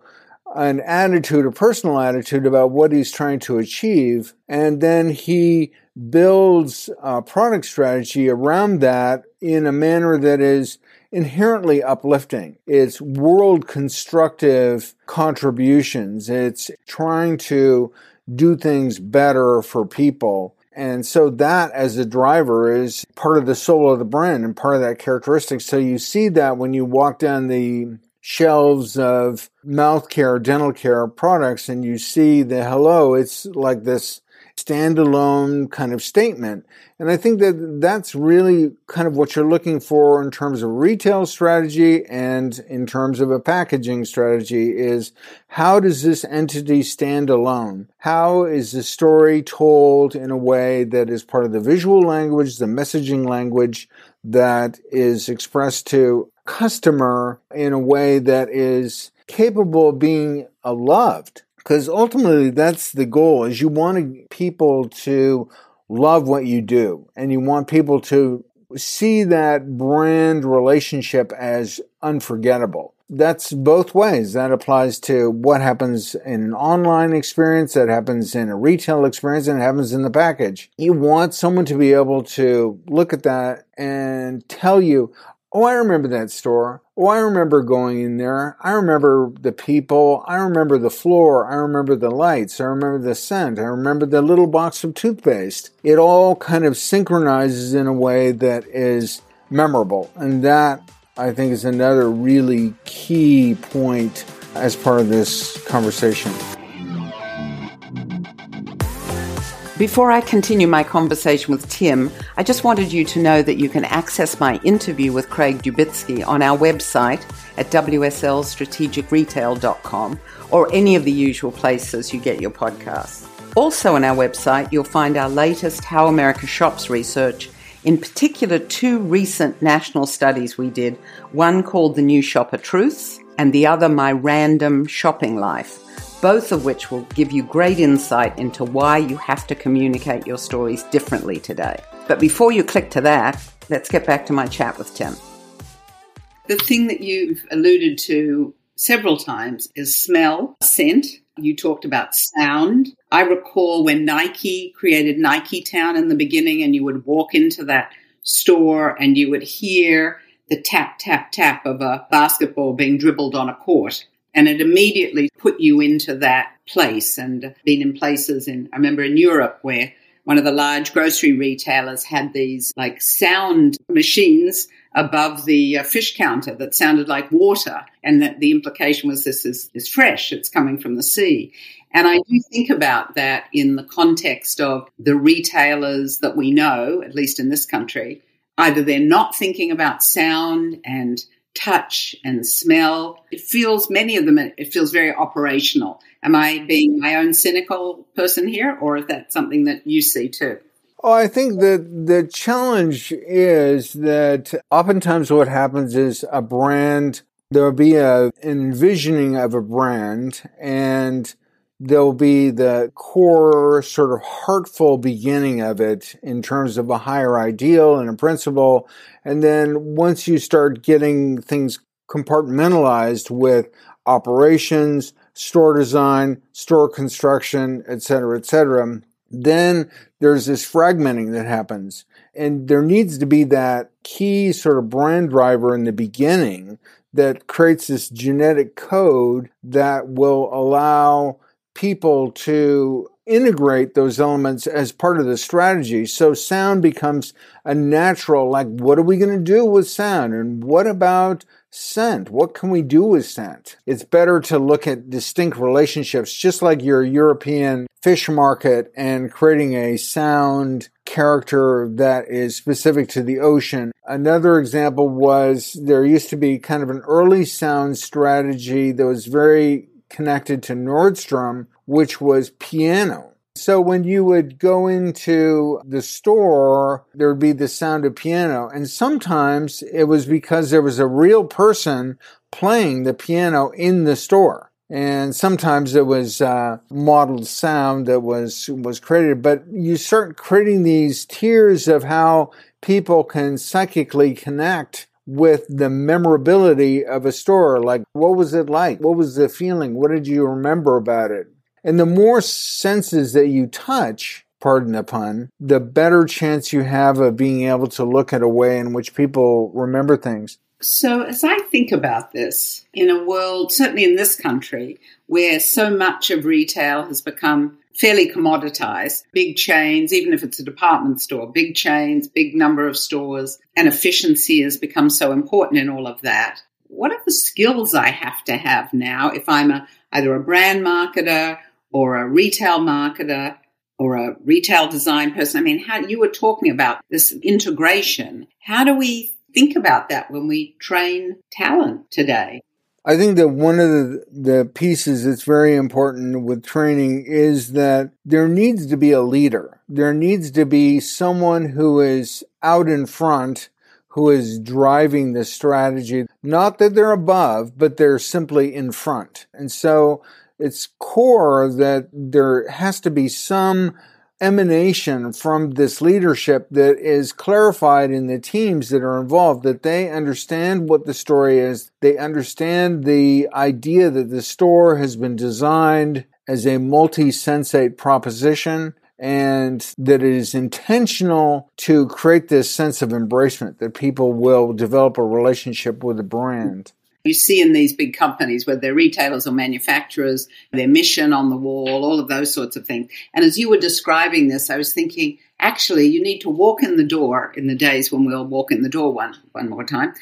an 0.54 0.80
attitude, 0.80 1.46
a 1.46 1.50
personal 1.50 1.98
attitude 1.98 2.46
about 2.46 2.70
what 2.70 2.92
he's 2.92 3.10
trying 3.10 3.40
to 3.40 3.58
achieve. 3.58 4.34
And 4.48 4.80
then 4.80 5.10
he 5.10 5.72
builds 6.10 6.90
a 7.02 7.22
product 7.22 7.66
strategy 7.66 8.28
around 8.28 8.80
that 8.80 9.24
in 9.40 9.66
a 9.66 9.72
manner 9.72 10.18
that 10.18 10.40
is 10.40 10.78
inherently 11.12 11.82
uplifting. 11.82 12.56
It's 12.66 13.00
world 13.00 13.68
constructive 13.68 14.94
contributions. 15.06 16.28
It's 16.28 16.70
trying 16.86 17.38
to 17.38 17.92
do 18.32 18.56
things 18.56 18.98
better 18.98 19.62
for 19.62 19.86
people. 19.86 20.56
And 20.76 21.06
so 21.06 21.30
that 21.30 21.70
as 21.70 21.96
a 21.96 22.04
driver 22.04 22.72
is 22.72 23.04
part 23.14 23.38
of 23.38 23.46
the 23.46 23.54
soul 23.54 23.92
of 23.92 24.00
the 24.00 24.04
brand 24.04 24.44
and 24.44 24.56
part 24.56 24.74
of 24.74 24.80
that 24.80 24.98
characteristic. 24.98 25.60
So 25.60 25.76
you 25.76 25.98
see 25.98 26.28
that 26.30 26.56
when 26.56 26.74
you 26.74 26.84
walk 26.84 27.20
down 27.20 27.46
the 27.46 27.98
shelves 28.26 28.96
of 28.96 29.50
mouth 29.62 30.08
care, 30.08 30.38
dental 30.38 30.72
care 30.72 31.06
products 31.06 31.68
and 31.68 31.84
you 31.84 31.98
see 31.98 32.42
the 32.42 32.64
hello, 32.64 33.12
it's 33.12 33.44
like 33.44 33.84
this 33.84 34.22
standalone 34.56 35.70
kind 35.70 35.92
of 35.92 36.02
statement. 36.02 36.64
And 36.98 37.10
I 37.10 37.18
think 37.18 37.38
that 37.40 37.80
that's 37.82 38.14
really 38.14 38.72
kind 38.86 39.06
of 39.06 39.14
what 39.14 39.36
you're 39.36 39.46
looking 39.46 39.78
for 39.78 40.22
in 40.22 40.30
terms 40.30 40.62
of 40.62 40.70
retail 40.70 41.26
strategy 41.26 42.06
and 42.06 42.58
in 42.66 42.86
terms 42.86 43.20
of 43.20 43.30
a 43.30 43.40
packaging 43.40 44.06
strategy 44.06 44.74
is 44.74 45.12
how 45.48 45.78
does 45.78 46.02
this 46.02 46.24
entity 46.24 46.82
stand 46.82 47.28
alone? 47.28 47.90
How 47.98 48.46
is 48.46 48.72
the 48.72 48.84
story 48.84 49.42
told 49.42 50.16
in 50.16 50.30
a 50.30 50.36
way 50.36 50.84
that 50.84 51.10
is 51.10 51.24
part 51.24 51.44
of 51.44 51.52
the 51.52 51.60
visual 51.60 52.00
language, 52.00 52.56
the 52.56 52.64
messaging 52.64 53.28
language 53.28 53.86
that 54.24 54.80
is 54.90 55.28
expressed 55.28 55.86
to 55.88 56.30
customer 56.44 57.40
in 57.54 57.72
a 57.72 57.78
way 57.78 58.18
that 58.18 58.48
is 58.48 59.10
capable 59.26 59.90
of 59.90 59.98
being 59.98 60.46
uh, 60.64 60.72
loved. 60.72 61.42
Because 61.56 61.88
ultimately 61.88 62.50
that's 62.50 62.92
the 62.92 63.06
goal 63.06 63.44
is 63.44 63.60
you 63.60 63.68
want 63.68 64.28
people 64.28 64.88
to 64.90 65.48
love 65.88 66.28
what 66.28 66.44
you 66.44 66.60
do 66.60 67.08
and 67.16 67.32
you 67.32 67.40
want 67.40 67.68
people 67.68 68.00
to 68.00 68.44
see 68.76 69.24
that 69.24 69.78
brand 69.78 70.44
relationship 70.44 71.32
as 71.32 71.80
unforgettable. 72.02 72.94
That's 73.10 73.52
both 73.52 73.94
ways. 73.94 74.32
That 74.32 74.50
applies 74.50 74.98
to 75.00 75.30
what 75.30 75.60
happens 75.60 76.14
in 76.14 76.42
an 76.42 76.54
online 76.54 77.12
experience 77.12 77.74
that 77.74 77.88
happens 77.88 78.34
in 78.34 78.48
a 78.48 78.56
retail 78.56 79.04
experience 79.04 79.46
and 79.46 79.60
it 79.60 79.62
happens 79.62 79.92
in 79.92 80.02
the 80.02 80.10
package. 80.10 80.70
You 80.78 80.94
want 80.94 81.34
someone 81.34 81.66
to 81.66 81.76
be 81.76 81.92
able 81.92 82.22
to 82.24 82.80
look 82.86 83.12
at 83.12 83.22
that 83.22 83.66
and 83.76 84.46
tell 84.48 84.80
you 84.80 85.12
Oh, 85.56 85.62
I 85.62 85.74
remember 85.74 86.08
that 86.08 86.32
store. 86.32 86.82
Oh, 86.96 87.06
I 87.06 87.18
remember 87.18 87.62
going 87.62 88.00
in 88.00 88.16
there. 88.16 88.56
I 88.60 88.72
remember 88.72 89.30
the 89.40 89.52
people. 89.52 90.24
I 90.26 90.34
remember 90.34 90.78
the 90.78 90.90
floor. 90.90 91.48
I 91.48 91.54
remember 91.54 91.94
the 91.94 92.10
lights. 92.10 92.60
I 92.60 92.64
remember 92.64 92.98
the 92.98 93.14
scent. 93.14 93.60
I 93.60 93.62
remember 93.62 94.04
the 94.04 94.20
little 94.20 94.48
box 94.48 94.82
of 94.82 94.94
toothpaste. 94.94 95.70
It 95.84 95.96
all 95.96 96.34
kind 96.34 96.64
of 96.64 96.76
synchronizes 96.76 97.72
in 97.72 97.86
a 97.86 97.92
way 97.92 98.32
that 98.32 98.66
is 98.66 99.22
memorable. 99.48 100.10
And 100.16 100.42
that, 100.42 100.82
I 101.16 101.30
think, 101.30 101.52
is 101.52 101.64
another 101.64 102.10
really 102.10 102.74
key 102.84 103.54
point 103.54 104.24
as 104.56 104.74
part 104.74 105.00
of 105.02 105.08
this 105.08 105.64
conversation. 105.68 106.32
Before 109.76 110.12
I 110.12 110.20
continue 110.20 110.68
my 110.68 110.84
conversation 110.84 111.50
with 111.50 111.68
Tim, 111.68 112.12
I 112.36 112.44
just 112.44 112.62
wanted 112.62 112.92
you 112.92 113.04
to 113.06 113.20
know 113.20 113.42
that 113.42 113.58
you 113.58 113.68
can 113.68 113.84
access 113.84 114.38
my 114.38 114.60
interview 114.62 115.10
with 115.10 115.28
Craig 115.28 115.64
Dubitsky 115.64 116.24
on 116.24 116.42
our 116.42 116.56
website 116.56 117.24
at 117.56 117.72
wslstrategicretail.com 117.72 120.20
or 120.52 120.72
any 120.72 120.94
of 120.94 121.04
the 121.04 121.10
usual 121.10 121.50
places 121.50 122.14
you 122.14 122.20
get 122.20 122.40
your 122.40 122.52
podcasts. 122.52 123.26
Also 123.56 123.96
on 123.96 124.04
our 124.04 124.14
website, 124.14 124.70
you'll 124.70 124.84
find 124.84 125.16
our 125.16 125.28
latest 125.28 125.82
How 125.82 126.06
America 126.06 126.46
Shops 126.46 126.88
research, 126.88 127.50
in 127.82 127.98
particular 127.98 128.60
two 128.60 129.00
recent 129.00 129.60
national 129.60 130.06
studies 130.06 130.56
we 130.56 130.70
did, 130.70 130.96
one 131.32 131.64
called 131.64 131.96
The 131.96 132.02
New 132.02 132.22
Shopper 132.22 132.58
Truths 132.58 133.18
and 133.38 133.52
the 133.52 133.66
other 133.66 133.88
My 133.88 134.12
Random 134.12 134.86
Shopping 134.86 135.34
Life 135.34 135.83
both 136.24 136.52
of 136.52 136.64
which 136.64 136.90
will 136.90 137.02
give 137.14 137.32
you 137.32 137.42
great 137.42 137.78
insight 137.78 138.38
into 138.38 138.64
why 138.64 138.96
you 138.96 139.14
have 139.18 139.46
to 139.46 139.54
communicate 139.54 140.26
your 140.26 140.38
stories 140.38 140.82
differently 140.84 141.38
today. 141.38 141.76
But 142.08 142.18
before 142.18 142.50
you 142.50 142.64
click 142.64 142.90
to 142.92 143.02
that, 143.02 143.46
let's 143.68 143.90
get 143.90 144.06
back 144.06 144.24
to 144.24 144.32
my 144.32 144.46
chat 144.46 144.78
with 144.78 144.94
Tim. 144.94 145.16
The 146.48 146.56
thing 146.56 146.86
that 146.86 147.02
you've 147.02 147.44
alluded 147.50 147.98
to 148.06 148.54
several 148.74 149.18
times 149.18 149.68
is 149.76 150.02
smell, 150.02 150.56
scent. 150.62 151.06
You 151.36 151.54
talked 151.54 151.84
about 151.84 152.14
sound. 152.14 152.96
I 153.12 153.20
recall 153.20 153.84
when 153.84 154.06
Nike 154.06 154.72
created 154.78 155.18
Nike 155.18 155.60
Town 155.60 155.94
in 155.94 156.08
the 156.08 156.14
beginning, 156.14 156.62
and 156.62 156.74
you 156.74 156.84
would 156.84 157.04
walk 157.04 157.34
into 157.34 157.66
that 157.66 157.92
store 158.22 158.96
and 158.98 159.18
you 159.18 159.28
would 159.28 159.42
hear 159.42 160.22
the 160.48 160.58
tap, 160.58 160.98
tap, 160.98 161.32
tap 161.32 161.66
of 161.66 161.82
a 161.82 162.06
basketball 162.10 162.72
being 162.72 162.96
dribbled 162.96 163.34
on 163.34 163.50
a 163.50 163.54
court. 163.56 164.06
And 164.34 164.48
it 164.48 164.60
immediately 164.60 165.30
put 165.38 165.60
you 165.60 165.80
into 165.80 166.16
that 166.16 166.52
place 166.66 167.18
and 167.18 167.54
been 167.64 167.82
in 167.82 167.92
places 167.92 168.48
in, 168.48 168.68
I 168.72 168.76
remember 168.76 169.02
in 169.02 169.16
Europe 169.16 169.58
where 169.62 169.92
one 170.24 170.38
of 170.38 170.44
the 170.44 170.52
large 170.52 170.92
grocery 170.92 171.32
retailers 171.32 172.02
had 172.02 172.32
these 172.32 172.72
like 172.76 173.00
sound 173.00 173.76
machines 173.88 174.68
above 174.94 175.44
the 175.44 175.78
uh, 175.78 175.82
fish 175.82 176.16
counter 176.16 176.54
that 176.54 176.74
sounded 176.74 177.08
like 177.08 177.30
water. 177.30 177.84
And 178.02 178.22
that 178.22 178.40
the 178.40 178.50
implication 178.50 179.08
was 179.08 179.24
this 179.24 179.44
is, 179.44 179.70
is 179.74 179.88
fresh. 179.88 180.32
It's 180.32 180.48
coming 180.48 180.78
from 180.78 180.96
the 180.96 181.02
sea. 181.02 181.52
And 181.92 182.08
I 182.08 182.18
do 182.18 182.40
think 182.50 182.70
about 182.70 183.14
that 183.14 183.44
in 183.52 183.76
the 183.76 183.84
context 183.84 184.60
of 184.60 184.88
the 184.98 185.14
retailers 185.14 186.18
that 186.18 186.36
we 186.36 186.50
know, 186.50 187.02
at 187.02 187.14
least 187.14 187.38
in 187.38 187.50
this 187.50 187.64
country. 187.64 188.20
Either 188.58 188.82
they're 188.82 189.00
not 189.00 189.34
thinking 189.34 189.70
about 189.70 190.02
sound 190.02 190.80
and 190.84 191.24
touch 191.54 192.14
and 192.24 192.46
smell. 192.46 193.24
It 193.30 193.40
feels, 193.40 193.88
many 193.88 194.16
of 194.16 194.26
them, 194.26 194.38
it 194.38 194.72
feels 194.72 194.90
very 194.90 195.14
operational. 195.14 196.00
Am 196.22 196.34
I 196.34 196.64
being 196.66 196.98
my 196.98 197.16
own 197.16 197.34
cynical 197.34 198.06
person 198.16 198.48
here, 198.48 198.78
or 198.80 198.96
is 198.96 199.06
that 199.06 199.32
something 199.32 199.64
that 199.64 199.86
you 199.86 200.02
see 200.02 200.28
too? 200.28 200.58
Oh, 201.02 201.12
I 201.12 201.28
think 201.28 201.60
that 201.60 202.06
the 202.06 202.26
challenge 202.26 203.12
is 203.12 203.92
that 203.92 204.54
oftentimes 204.70 205.30
what 205.30 205.48
happens 205.48 205.94
is 205.94 206.24
a 206.32 206.40
brand, 206.40 207.20
there'll 207.50 207.72
be 207.72 207.96
a, 207.96 208.30
envisioning 208.42 209.36
of 209.36 209.52
a 209.52 209.60
brand 209.60 210.48
and 210.58 211.34
there'll 211.86 212.14
be 212.14 212.48
the 212.48 212.90
core 212.94 213.82
sort 213.82 214.12
of 214.12 214.22
heartful 214.22 214.96
beginning 214.96 215.60
of 215.60 215.82
it 215.82 216.14
in 216.22 216.40
terms 216.40 216.78
of 216.78 216.88
a 216.88 216.96
higher 216.96 217.38
ideal 217.38 217.98
and 217.98 218.08
a 218.08 218.14
principle. 218.14 218.88
And 219.22 219.42
then 219.42 219.94
once 219.94 220.26
you 220.26 220.38
start 220.38 220.82
getting 220.82 221.42
things 221.42 221.80
compartmentalized 222.08 223.30
with 223.30 223.68
operations, 224.06 225.12
store 225.34 225.76
design, 225.76 226.40
store 226.52 226.88
construction, 226.88 227.84
et 227.86 228.00
cetera, 228.00 228.38
et 228.38 228.46
cetera, 228.46 229.02
then 229.30 229.90
there's 230.20 230.46
this 230.46 230.64
fragmenting 230.64 231.32
that 231.32 231.46
happens. 231.46 232.06
And 232.34 232.66
there 232.66 232.82
needs 232.82 233.18
to 233.18 233.26
be 233.26 233.44
that 233.44 233.90
key 234.04 234.52
sort 234.52 234.78
of 234.78 234.88
brand 234.88 235.30
driver 235.30 235.74
in 235.74 235.84
the 235.84 235.92
beginning 235.92 236.78
that 237.12 237.46
creates 237.46 237.88
this 237.88 238.08
genetic 238.08 238.74
code 238.74 239.50
that 239.62 240.08
will 240.08 240.48
allow 240.52 241.40
people 241.74 242.30
to 242.32 243.08
integrate 243.26 243.94
those 243.94 244.20
elements 244.20 244.66
as 244.66 244.92
part 244.92 245.18
of 245.18 245.26
the 245.26 245.36
strategy. 245.36 246.06
So 246.06 246.34
sound 246.34 246.82
becomes 246.82 247.32
a 247.64 247.74
natural, 247.74 248.50
like, 248.50 248.66
what 248.66 248.98
are 248.98 249.02
we 249.02 249.16
going 249.16 249.36
to 249.36 249.42
do 249.42 249.64
with 249.64 249.88
sound? 249.88 250.34
And 250.34 250.62
what 250.62 250.86
about 250.86 251.44
scent? 251.70 252.30
What 252.30 252.54
can 252.54 252.70
we 252.70 252.82
do 252.82 253.02
with 253.02 253.26
scent? 253.26 253.76
It's 253.86 254.04
better 254.04 254.40
to 254.40 254.58
look 254.58 254.86
at 254.86 255.10
distinct 255.10 255.56
relationships, 255.56 256.32
just 256.32 256.62
like 256.62 256.82
your 256.82 257.02
European 257.02 257.86
fish 258.02 258.28
market 258.28 258.92
and 258.94 259.32
creating 259.32 259.74
a 259.74 259.96
sound 259.96 260.90
character 261.06 261.88
that 261.94 262.28
is 262.28 262.54
specific 262.54 263.08
to 263.08 263.22
the 263.22 263.40
ocean. 263.40 263.92
Another 264.06 264.58
example 264.58 265.08
was 265.08 265.72
there 265.82 266.04
used 266.04 266.28
to 266.28 266.36
be 266.36 266.58
kind 266.58 266.82
of 266.82 266.90
an 266.90 267.00
early 267.06 267.46
sound 267.46 267.96
strategy 267.96 268.92
that 268.92 269.06
was 269.06 269.24
very 269.24 269.88
connected 270.14 270.62
to 270.62 270.74
Nordstrom, 270.74 271.66
which 271.86 272.20
was 272.20 272.50
piano. 272.50 273.32
So 273.56 273.80
when 273.80 274.04
you 274.04 274.24
would 274.24 274.58
go 274.58 274.86
into 274.86 275.80
the 275.84 276.02
store, 276.02 277.04
there 277.14 277.28
would 277.28 277.38
be 277.38 277.52
the 277.52 277.68
sound 277.68 278.04
of 278.04 278.16
piano. 278.16 278.68
And 278.68 278.88
sometimes 278.88 279.82
it 279.82 280.04
was 280.04 280.26
because 280.26 280.70
there 280.70 280.82
was 280.82 280.98
a 280.98 281.06
real 281.06 281.44
person 281.44 282.18
playing 282.50 283.02
the 283.02 283.14
piano 283.14 283.70
in 283.70 284.04
the 284.04 284.16
store. 284.16 284.72
And 284.90 285.34
sometimes 285.34 285.94
it 285.94 286.06
was 286.06 286.40
uh, 286.40 286.78
modeled 286.90 287.46
sound 287.46 288.06
that 288.06 288.20
was 288.20 288.68
was 288.68 289.00
created, 289.00 289.40
but 289.40 289.64
you 289.70 289.96
start 289.96 290.36
creating 290.36 290.82
these 290.82 291.24
tiers 291.24 291.88
of 291.88 292.04
how 292.04 292.50
people 292.82 293.24
can 293.24 293.56
psychically 293.56 294.34
connect 294.34 295.06
with 295.26 295.66
the 295.68 295.90
memorability 295.90 297.04
of 297.04 297.24
a 297.24 297.32
store. 297.32 297.80
Like, 297.82 298.02
what 298.12 298.36
was 298.36 298.54
it 298.54 298.68
like? 298.68 298.98
What 299.00 299.16
was 299.16 299.36
the 299.36 299.48
feeling? 299.48 299.94
What 299.94 300.10
did 300.10 300.26
you 300.26 300.46
remember 300.46 300.96
about 300.96 301.30
it? 301.30 301.48
And 301.82 302.00
the 302.00 302.06
more 302.06 302.40
senses 302.40 303.32
that 303.34 303.48
you 303.48 303.66
touch, 303.66 304.46
pardon 304.60 304.92
the 304.92 305.04
pun, 305.04 305.50
the 305.60 305.80
better 305.80 306.24
chance 306.24 306.72
you 306.72 306.82
have 306.82 307.20
of 307.20 307.36
being 307.36 307.68
able 307.68 307.88
to 307.88 308.04
look 308.04 308.32
at 308.32 308.42
a 308.42 308.48
way 308.48 308.78
in 308.78 308.92
which 308.92 309.14
people 309.14 309.70
remember 309.74 310.16
things. 310.16 310.58
So, 310.80 311.22
as 311.22 311.44
I 311.44 311.58
think 311.60 311.92
about 311.92 312.32
this, 312.32 312.84
in 312.92 313.08
a 313.08 313.24
world, 313.24 313.72
certainly 313.72 314.04
in 314.04 314.16
this 314.16 314.36
country, 314.36 314.98
where 315.26 315.58
so 315.60 315.94
much 315.94 316.30
of 316.30 316.44
retail 316.44 317.06
has 317.06 317.22
become 317.22 317.78
fairly 317.96 318.30
commoditized, 318.30 319.22
big 319.32 319.56
chains, 319.56 320.12
even 320.12 320.32
if 320.32 320.42
it's 320.42 320.58
a 320.58 320.64
department 320.64 321.20
store, 321.20 321.50
big 321.50 321.74
chains, 321.74 322.28
big 322.28 322.54
number 322.54 322.88
of 322.88 322.96
stores, 322.96 323.58
and 323.76 323.88
efficiency 323.88 324.62
has 324.62 324.76
become 324.76 325.08
so 325.08 325.32
important 325.32 325.80
in 325.80 325.88
all 325.88 326.06
of 326.06 326.20
that. 326.22 326.60
What 326.88 327.12
are 327.12 327.20
the 327.24 327.32
skills 327.32 327.94
I 327.94 328.08
have 328.08 328.42
to 328.44 328.56
have 328.56 328.92
now 328.92 329.30
if 329.30 329.48
I'm 329.48 329.70
a, 329.70 329.88
either 330.12 330.34
a 330.34 330.40
brand 330.40 330.84
marketer 330.84 331.58
or 331.92 332.16
a 332.16 332.28
retail 332.28 332.80
marketer 332.80 333.56
or 333.98 334.16
a 334.16 334.36
retail 334.44 334.88
design 334.88 335.32
person. 335.32 335.60
I 335.60 335.62
mean, 335.62 335.78
how 335.78 336.00
you 336.00 336.18
were 336.18 336.28
talking 336.28 336.70
about 336.70 337.00
this 337.10 337.32
integration. 337.42 338.48
How 338.60 338.84
do 338.84 338.96
we 338.96 339.32
think 339.54 339.76
about 339.76 340.08
that 340.08 340.30
when 340.30 340.48
we 340.48 340.74
train 340.80 341.36
talent 341.52 342.10
today? 342.10 342.62
I 343.06 343.16
think 343.16 343.36
that 343.36 343.48
one 343.48 343.80
of 343.80 343.90
the, 343.90 344.24
the 344.32 344.64
pieces 344.64 345.24
that's 345.24 345.42
very 345.42 345.76
important 345.76 346.42
with 346.44 346.64
training 346.64 347.26
is 347.26 347.72
that 347.72 348.12
there 348.24 348.48
needs 348.48 348.86
to 348.86 348.96
be 348.96 349.12
a 349.12 349.20
leader. 349.20 349.80
There 349.88 350.14
needs 350.14 350.50
to 350.52 350.64
be 350.64 351.00
someone 351.00 351.70
who 351.70 352.00
is 352.00 352.42
out 352.62 352.88
in 352.88 353.04
front, 353.04 353.68
who 354.08 354.30
is 354.30 354.58
driving 354.58 355.32
the 355.32 355.44
strategy. 355.44 356.26
Not 356.42 356.78
that 356.78 356.94
they're 356.94 357.12
above, 357.12 357.76
but 357.76 357.98
they're 357.98 358.18
simply 358.18 358.74
in 358.74 358.90
front. 358.90 359.46
And 359.52 359.70
so 359.70 360.22
its 360.58 360.88
core 360.98 361.70
that 361.70 362.08
there 362.10 362.68
has 362.68 363.00
to 363.00 363.10
be 363.10 363.28
some 363.28 363.94
emanation 364.44 365.32
from 365.32 365.70
this 365.70 366.02
leadership 366.02 366.68
that 366.70 366.98
is 366.98 367.32
clarified 367.32 368.10
in 368.10 368.26
the 368.26 368.38
teams 368.38 368.90
that 368.90 369.02
are 369.02 369.18
involved 369.18 369.62
that 369.62 369.82
they 369.82 370.10
understand 370.10 370.88
what 370.88 371.06
the 371.06 371.14
story 371.14 371.58
is. 371.58 371.90
They 372.00 372.18
understand 372.18 373.04
the 373.04 373.48
idea 373.54 374.10
that 374.10 374.28
the 374.28 374.42
store 374.42 374.98
has 374.98 375.16
been 375.16 375.34
designed 375.34 376.26
as 376.46 376.66
a 376.66 376.78
multi-sensate 376.78 377.96
proposition 377.96 378.94
and 379.18 379.94
that 379.96 380.22
it 380.22 380.34
is 380.34 380.54
intentional 380.54 381.70
to 381.78 382.06
create 382.08 382.48
this 382.48 382.70
sense 382.70 383.00
of 383.00 383.10
embracement 383.10 383.78
that 383.78 383.94
people 383.94 384.34
will 384.34 384.74
develop 384.74 385.16
a 385.16 385.22
relationship 385.22 386.04
with 386.04 386.18
the 386.18 386.22
brand 386.22 386.92
you 387.24 387.32
see 387.32 387.62
in 387.62 387.72
these 387.72 387.94
big 387.94 388.14
companies, 388.14 388.66
whether 388.66 388.80
they're 388.80 388.94
retailers 388.94 389.46
or 389.46 389.52
manufacturers, 389.52 390.46
their 390.72 390.86
mission 390.86 391.32
on 391.32 391.48
the 391.48 391.56
wall, 391.56 392.04
all 392.04 392.20
of 392.20 392.28
those 392.28 392.52
sorts 392.52 392.76
of 392.76 392.86
things. 392.86 393.10
And 393.32 393.44
as 393.44 393.56
you 393.56 393.70
were 393.70 393.78
describing 393.78 394.48
this, 394.48 394.68
I 394.68 394.76
was 394.76 394.92
thinking, 394.92 395.38
actually, 395.58 396.06
you 396.06 396.22
need 396.22 396.40
to 396.40 396.50
walk 396.50 396.82
in 396.82 396.98
the 396.98 397.04
door 397.04 397.52
in 397.56 397.66
the 397.66 397.74
days 397.74 398.12
when 398.12 398.26
we'll 398.26 398.44
walk 398.44 398.70
in 398.70 398.82
the 398.82 398.90
door 398.90 399.12
one, 399.12 399.34
one 399.52 399.70
more 399.70 399.84
time. 399.84 400.12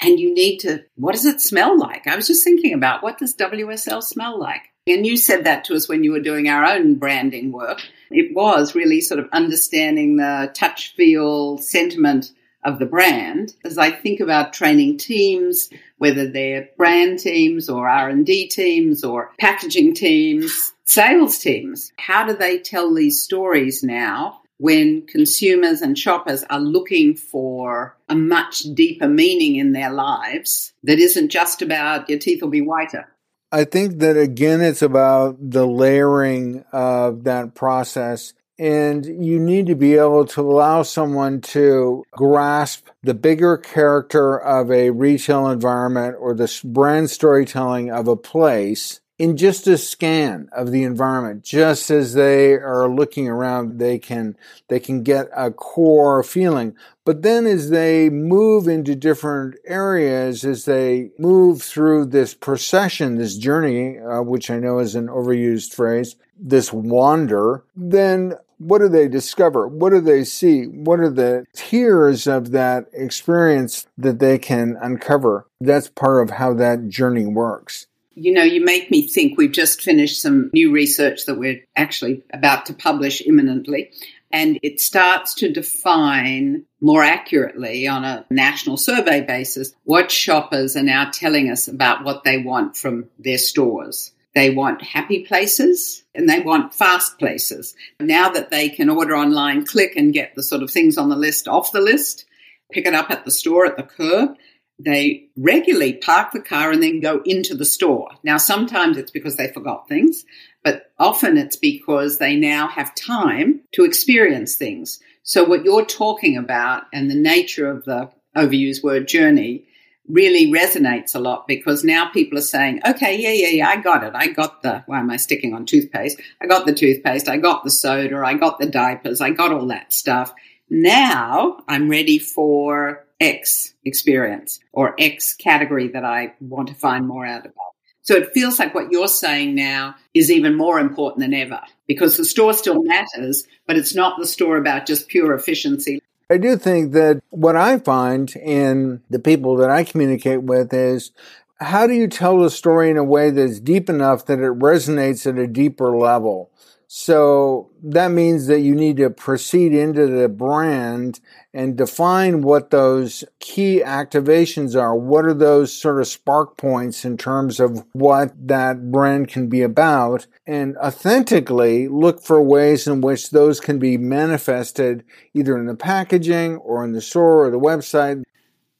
And 0.00 0.20
you 0.20 0.32
need 0.32 0.58
to, 0.58 0.84
what 0.94 1.14
does 1.14 1.26
it 1.26 1.40
smell 1.40 1.76
like? 1.76 2.06
I 2.06 2.14
was 2.14 2.28
just 2.28 2.44
thinking 2.44 2.74
about 2.74 3.02
what 3.02 3.18
does 3.18 3.34
WSL 3.34 4.02
smell 4.02 4.38
like? 4.38 4.62
And 4.86 5.04
you 5.06 5.16
said 5.16 5.44
that 5.44 5.64
to 5.64 5.74
us 5.74 5.88
when 5.88 6.04
you 6.04 6.12
were 6.12 6.20
doing 6.20 6.48
our 6.48 6.64
own 6.64 6.94
branding 6.94 7.50
work. 7.50 7.80
It 8.10 8.34
was 8.34 8.74
really 8.74 9.00
sort 9.00 9.18
of 9.18 9.28
understanding 9.32 10.16
the 10.16 10.50
touch, 10.54 10.94
feel, 10.94 11.58
sentiment 11.58 12.32
of 12.64 12.78
the 12.78 12.86
brand 12.86 13.54
as 13.64 13.78
I 13.78 13.90
think 13.90 14.20
about 14.20 14.52
training 14.52 14.98
teams, 14.98 15.68
whether 15.98 16.28
they're 16.28 16.68
brand 16.76 17.18
teams 17.18 17.68
or 17.68 17.88
R&D 17.88 18.48
teams 18.48 19.04
or 19.04 19.32
packaging 19.38 19.94
teams, 19.94 20.72
sales 20.84 21.38
teams. 21.38 21.92
How 21.98 22.26
do 22.26 22.34
they 22.34 22.58
tell 22.58 22.92
these 22.94 23.22
stories 23.22 23.82
now 23.82 24.40
when 24.58 25.06
consumers 25.06 25.80
and 25.80 25.98
shoppers 25.98 26.44
are 26.48 26.60
looking 26.60 27.16
for 27.16 27.96
a 28.08 28.14
much 28.14 28.60
deeper 28.74 29.08
meaning 29.08 29.56
in 29.56 29.72
their 29.72 29.90
lives 29.90 30.72
that 30.84 30.98
isn't 30.98 31.30
just 31.30 31.62
about 31.62 32.08
your 32.08 32.18
teeth 32.18 32.42
will 32.42 32.48
be 32.48 32.60
whiter? 32.60 33.08
I 33.50 33.64
think 33.64 33.98
that 33.98 34.16
again, 34.16 34.60
it's 34.60 34.80
about 34.80 35.36
the 35.38 35.66
layering 35.66 36.64
of 36.72 37.24
that 37.24 37.54
process 37.54 38.32
and 38.58 39.04
you 39.04 39.38
need 39.38 39.66
to 39.66 39.74
be 39.74 39.94
able 39.94 40.24
to 40.26 40.40
allow 40.40 40.82
someone 40.82 41.40
to 41.40 42.04
grasp 42.12 42.88
the 43.02 43.14
bigger 43.14 43.56
character 43.56 44.38
of 44.38 44.70
a 44.70 44.90
retail 44.90 45.48
environment 45.48 46.16
or 46.18 46.34
the 46.34 46.60
brand 46.64 47.10
storytelling 47.10 47.90
of 47.90 48.08
a 48.08 48.16
place 48.16 49.01
in 49.22 49.36
just 49.36 49.68
a 49.68 49.78
scan 49.78 50.48
of 50.50 50.72
the 50.72 50.82
environment 50.82 51.44
just 51.44 51.92
as 51.92 52.14
they 52.14 52.54
are 52.54 52.88
looking 52.88 53.28
around 53.28 53.78
they 53.78 53.96
can 53.96 54.36
they 54.66 54.80
can 54.80 55.04
get 55.04 55.28
a 55.32 55.48
core 55.52 56.24
feeling 56.24 56.74
but 57.04 57.22
then 57.22 57.46
as 57.46 57.70
they 57.70 58.10
move 58.10 58.66
into 58.66 58.96
different 58.96 59.54
areas 59.64 60.44
as 60.44 60.64
they 60.64 61.08
move 61.20 61.62
through 61.62 62.04
this 62.04 62.34
procession 62.34 63.14
this 63.14 63.36
journey 63.36 63.96
uh, 64.00 64.20
which 64.20 64.50
i 64.50 64.58
know 64.58 64.80
is 64.80 64.96
an 64.96 65.06
overused 65.06 65.72
phrase 65.72 66.16
this 66.36 66.72
wander 66.72 67.62
then 67.76 68.34
what 68.58 68.78
do 68.78 68.88
they 68.88 69.08
discover? 69.08 69.66
What 69.66 69.90
do 69.90 70.00
they 70.00 70.22
see? 70.22 70.66
What 70.66 71.00
are 71.00 71.10
the 71.10 71.46
tiers 71.52 72.28
of 72.28 72.52
that 72.52 72.86
experience 72.92 73.88
that 73.98 74.20
they 74.20 74.38
can 74.38 74.76
uncover? 74.80 75.48
That's 75.60 75.88
part 75.88 76.22
of 76.22 76.36
how 76.36 76.54
that 76.54 76.88
journey 76.88 77.26
works. 77.26 77.88
You 78.14 78.32
know, 78.32 78.42
you 78.42 78.64
make 78.64 78.90
me 78.90 79.06
think 79.08 79.38
we've 79.38 79.52
just 79.52 79.82
finished 79.82 80.20
some 80.20 80.50
new 80.52 80.70
research 80.70 81.26
that 81.26 81.38
we're 81.38 81.64
actually 81.76 82.22
about 82.32 82.66
to 82.66 82.74
publish 82.74 83.22
imminently. 83.26 83.90
And 84.30 84.58
it 84.62 84.80
starts 84.80 85.34
to 85.36 85.52
define 85.52 86.64
more 86.80 87.02
accurately 87.02 87.86
on 87.86 88.04
a 88.04 88.24
national 88.30 88.78
survey 88.78 89.20
basis 89.20 89.74
what 89.84 90.10
shoppers 90.10 90.74
are 90.74 90.82
now 90.82 91.10
telling 91.10 91.50
us 91.50 91.68
about 91.68 92.04
what 92.04 92.24
they 92.24 92.38
want 92.38 92.76
from 92.76 93.10
their 93.18 93.38
stores. 93.38 94.12
They 94.34 94.48
want 94.48 94.82
happy 94.82 95.24
places 95.24 96.02
and 96.14 96.28
they 96.28 96.40
want 96.40 96.72
fast 96.72 97.18
places. 97.18 97.74
Now 98.00 98.30
that 98.30 98.50
they 98.50 98.70
can 98.70 98.88
order 98.88 99.14
online, 99.14 99.66
click 99.66 99.96
and 99.96 100.14
get 100.14 100.34
the 100.34 100.42
sort 100.42 100.62
of 100.62 100.70
things 100.70 100.96
on 100.96 101.10
the 101.10 101.16
list 101.16 101.46
off 101.46 101.72
the 101.72 101.82
list, 101.82 102.24
pick 102.72 102.86
it 102.86 102.94
up 102.94 103.10
at 103.10 103.26
the 103.26 103.30
store 103.30 103.66
at 103.66 103.76
the 103.76 103.82
curb, 103.82 104.36
they 104.78 105.28
regularly 105.36 105.94
park 105.94 106.32
the 106.32 106.40
car 106.40 106.70
and 106.70 106.82
then 106.82 107.00
go 107.00 107.22
into 107.24 107.54
the 107.54 107.64
store. 107.64 108.10
Now, 108.22 108.36
sometimes 108.36 108.96
it's 108.96 109.10
because 109.10 109.36
they 109.36 109.52
forgot 109.52 109.88
things, 109.88 110.24
but 110.64 110.90
often 110.98 111.36
it's 111.36 111.56
because 111.56 112.18
they 112.18 112.36
now 112.36 112.68
have 112.68 112.94
time 112.94 113.60
to 113.72 113.84
experience 113.84 114.56
things. 114.56 115.00
So, 115.22 115.44
what 115.44 115.64
you're 115.64 115.84
talking 115.84 116.36
about 116.36 116.84
and 116.92 117.10
the 117.10 117.14
nature 117.14 117.70
of 117.70 117.84
the 117.84 118.10
overused 118.36 118.82
word 118.82 119.06
journey 119.06 119.66
really 120.08 120.50
resonates 120.50 121.14
a 121.14 121.18
lot 121.18 121.46
because 121.46 121.84
now 121.84 122.08
people 122.10 122.38
are 122.38 122.42
saying, 122.42 122.80
okay, 122.84 123.16
yeah, 123.20 123.32
yeah, 123.32 123.54
yeah, 123.54 123.68
I 123.68 123.76
got 123.76 124.02
it. 124.02 124.12
I 124.14 124.28
got 124.28 124.62
the, 124.62 124.82
why 124.86 124.98
am 124.98 125.10
I 125.10 125.16
sticking 125.16 125.54
on 125.54 125.64
toothpaste? 125.64 126.20
I 126.40 126.46
got 126.46 126.66
the 126.66 126.74
toothpaste. 126.74 127.28
I 127.28 127.36
got 127.36 127.62
the 127.62 127.70
soda. 127.70 128.22
I 128.24 128.34
got 128.34 128.58
the 128.58 128.66
diapers. 128.66 129.20
I 129.20 129.30
got 129.30 129.52
all 129.52 129.68
that 129.68 129.92
stuff. 129.92 130.34
Now 130.68 131.62
I'm 131.68 131.88
ready 131.88 132.18
for 132.18 133.04
X 133.22 133.74
experience 133.84 134.58
or 134.72 134.94
X 134.98 135.34
category 135.34 135.88
that 135.88 136.04
I 136.04 136.34
want 136.40 136.68
to 136.68 136.74
find 136.74 137.06
more 137.06 137.24
out 137.24 137.46
about. 137.46 137.54
So 138.02 138.16
it 138.16 138.32
feels 138.32 138.58
like 138.58 138.74
what 138.74 138.90
you're 138.90 139.06
saying 139.06 139.54
now 139.54 139.94
is 140.12 140.30
even 140.30 140.56
more 140.56 140.80
important 140.80 141.20
than 141.20 141.32
ever 141.32 141.60
because 141.86 142.16
the 142.16 142.24
store 142.24 142.52
still 142.52 142.82
matters, 142.82 143.46
but 143.66 143.76
it's 143.76 143.94
not 143.94 144.18
the 144.18 144.26
store 144.26 144.56
about 144.56 144.86
just 144.86 145.06
pure 145.06 145.34
efficiency. 145.34 146.02
I 146.28 146.38
do 146.38 146.56
think 146.56 146.92
that 146.94 147.22
what 147.30 147.56
I 147.56 147.78
find 147.78 148.34
in 148.34 149.02
the 149.08 149.20
people 149.20 149.56
that 149.58 149.70
I 149.70 149.84
communicate 149.84 150.42
with 150.42 150.74
is 150.74 151.12
how 151.60 151.86
do 151.86 151.92
you 151.92 152.08
tell 152.08 152.40
the 152.40 152.50
story 152.50 152.90
in 152.90 152.96
a 152.96 153.04
way 153.04 153.30
that's 153.30 153.60
deep 153.60 153.88
enough 153.88 154.26
that 154.26 154.40
it 154.40 154.58
resonates 154.58 155.26
at 155.26 155.38
a 155.38 155.46
deeper 155.46 155.96
level? 155.96 156.50
So 156.94 157.70
that 157.84 158.08
means 158.08 158.48
that 158.48 158.60
you 158.60 158.74
need 158.74 158.98
to 158.98 159.08
proceed 159.08 159.72
into 159.72 160.06
the 160.08 160.28
brand 160.28 161.20
and 161.54 161.74
define 161.74 162.42
what 162.42 162.68
those 162.68 163.24
key 163.40 163.80
activations 163.82 164.78
are. 164.78 164.94
What 164.94 165.24
are 165.24 165.32
those 165.32 165.72
sort 165.72 166.02
of 166.02 166.06
spark 166.06 166.58
points 166.58 167.06
in 167.06 167.16
terms 167.16 167.60
of 167.60 167.82
what 167.94 168.34
that 168.46 168.92
brand 168.92 169.28
can 169.28 169.48
be 169.48 169.62
about? 169.62 170.26
And 170.46 170.76
authentically 170.76 171.88
look 171.88 172.22
for 172.22 172.42
ways 172.42 172.86
in 172.86 173.00
which 173.00 173.30
those 173.30 173.58
can 173.58 173.78
be 173.78 173.96
manifested 173.96 175.02
either 175.32 175.56
in 175.56 175.64
the 175.64 175.74
packaging 175.74 176.58
or 176.58 176.84
in 176.84 176.92
the 176.92 177.00
store 177.00 177.46
or 177.46 177.50
the 177.50 177.58
website. 177.58 178.22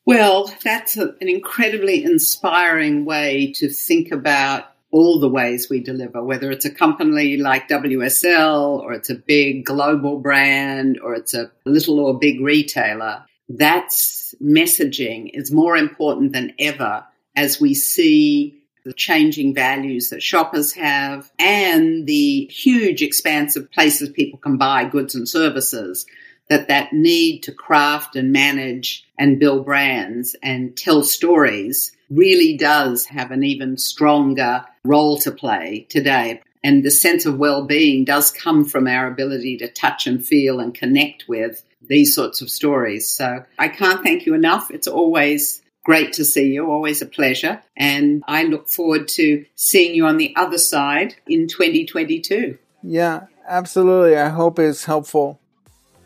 Well, 0.05 0.53
that's 0.63 0.99
an 0.99 1.17
incredibly 1.21 2.05
inspiring 2.05 3.07
way 3.07 3.53
to 3.53 3.71
think 3.71 4.13
about 4.13 4.72
all 4.93 5.19
the 5.19 5.29
ways 5.29 5.69
we 5.69 5.81
deliver, 5.81 6.23
whether 6.23 6.51
it's 6.51 6.67
a 6.67 6.71
company 6.71 7.39
like 7.39 7.69
WSL 7.69 8.79
or 8.79 8.93
it's 8.93 9.11
a 9.11 9.15
big 9.15 9.65
global 9.65 10.19
brand 10.19 11.01
or 11.03 11.15
it's 11.15 11.35
a 11.35 11.51
little 11.65 11.99
or 11.99 12.19
big 12.19 12.41
retailer. 12.41 13.25
That's 13.49 14.35
messaging 14.41 15.31
is 15.33 15.51
more 15.51 15.77
important 15.77 16.33
than 16.33 16.53
ever 16.59 17.05
as 17.35 17.61
we 17.61 17.75
see 17.75 18.63
the 18.85 18.93
changing 18.93 19.55
values 19.55 20.11
that 20.11 20.23
shoppers 20.23 20.73
have 20.73 21.31
and 21.39 22.07
the 22.07 22.47
huge 22.47 23.01
expanse 23.01 23.57
of 23.57 23.71
places 23.73 24.11
people 24.11 24.39
can 24.39 24.59
buy 24.59 24.85
goods 24.85 25.15
and 25.15 25.29
services 25.29 26.05
that 26.49 26.69
that 26.69 26.93
need 26.93 27.43
to 27.45 27.53
craft 27.53 28.17
and 28.17 28.33
manage 28.33 29.07
and 29.19 29.39
build 29.39 29.65
brands 29.65 30.37
and 30.43 30.77
tell 30.77 31.03
stories 31.03 31.93
really 32.13 32.57
does 32.57 33.07
have 33.07 33.31
an 33.31 33.43
even 33.43 33.77
stronger 33.77 34.65
role 34.85 35.19
to 35.19 35.31
play 35.31 35.87
today. 35.89 36.41
And 36.65 36.85
the 36.85 36.91
sense 36.91 37.27
of 37.27 37.39
well-being 37.39 38.05
does 38.05 38.31
come 38.31 38.65
from 38.65 38.87
our 38.87 39.07
ability 39.07 39.57
to 39.59 39.69
touch 39.69 40.07
and 40.07 40.25
feel 40.25 40.61
and 40.61 40.75
connect 40.75 41.27
with 41.29 41.65
these 41.89 42.15
sorts 42.15 42.41
of 42.41 42.51
stories. 42.51 43.09
So 43.09 43.45
I 43.59 43.69
can't 43.69 44.05
thank 44.05 44.27
you 44.27 44.35
enough. 44.35 44.71
It's 44.71 44.87
always 44.87 45.61
great 45.85 46.13
to 46.13 46.25
see 46.25 46.53
you, 46.53 46.71
always 46.71 47.03
a 47.03 47.07
pleasure. 47.07 47.61
And 47.77 48.23
I 48.29 48.45
look 48.45 48.69
forward 48.69 49.09
to 49.09 49.45
seeing 49.57 49.95
you 49.95 50.07
on 50.07 50.17
the 50.17 50.35
other 50.37 50.59
side 50.59 51.17
in 51.27 51.49
2022. 51.49 52.57
Yeah, 52.85 53.23
absolutely. 53.49 54.17
I 54.17 54.29
hope 54.29 54.61
it's 54.61 54.85
helpful. 54.85 55.41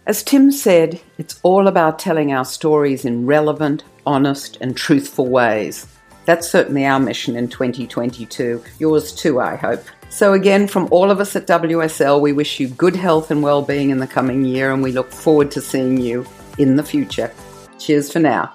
As 0.07 0.23
Tim 0.23 0.51
said, 0.51 1.01
it's 1.19 1.39
all 1.43 1.67
about 1.67 1.99
telling 1.99 2.33
our 2.33 2.45
stories 2.45 3.05
in 3.05 3.27
relevant, 3.27 3.85
honest, 4.07 4.57
and 4.61 4.77
truthful 4.77 5.29
ways. 5.29 5.87
That's 6.27 6.51
certainly 6.51 6.85
our 6.85 7.01
mission 7.01 7.37
in 7.37 7.49
2022. 7.49 8.63
Yours 8.79 9.13
too, 9.13 9.41
I 9.41 9.57
hope. 9.57 9.85
So, 10.11 10.33
again, 10.33 10.67
from 10.67 10.89
all 10.91 11.11
of 11.11 11.21
us 11.21 11.35
at 11.37 11.47
WSL, 11.47 12.21
we 12.21 12.33
wish 12.33 12.61
you 12.61 12.69
good 12.69 12.97
health 12.97 13.31
and 13.31 13.43
well 13.43 13.63
being 13.63 13.91
in 13.91 13.99
the 13.99 14.07
coming 14.07 14.45
year, 14.45 14.73
and 14.73 14.83
we 14.83 14.93
look 14.93 15.11
forward 15.11 15.51
to 15.53 15.61
seeing 15.61 15.99
you 16.01 16.27
in 16.59 16.77
the 16.77 16.83
future. 16.83 17.33
Cheers 17.79 18.13
for 18.13 18.19
now. 18.19 18.53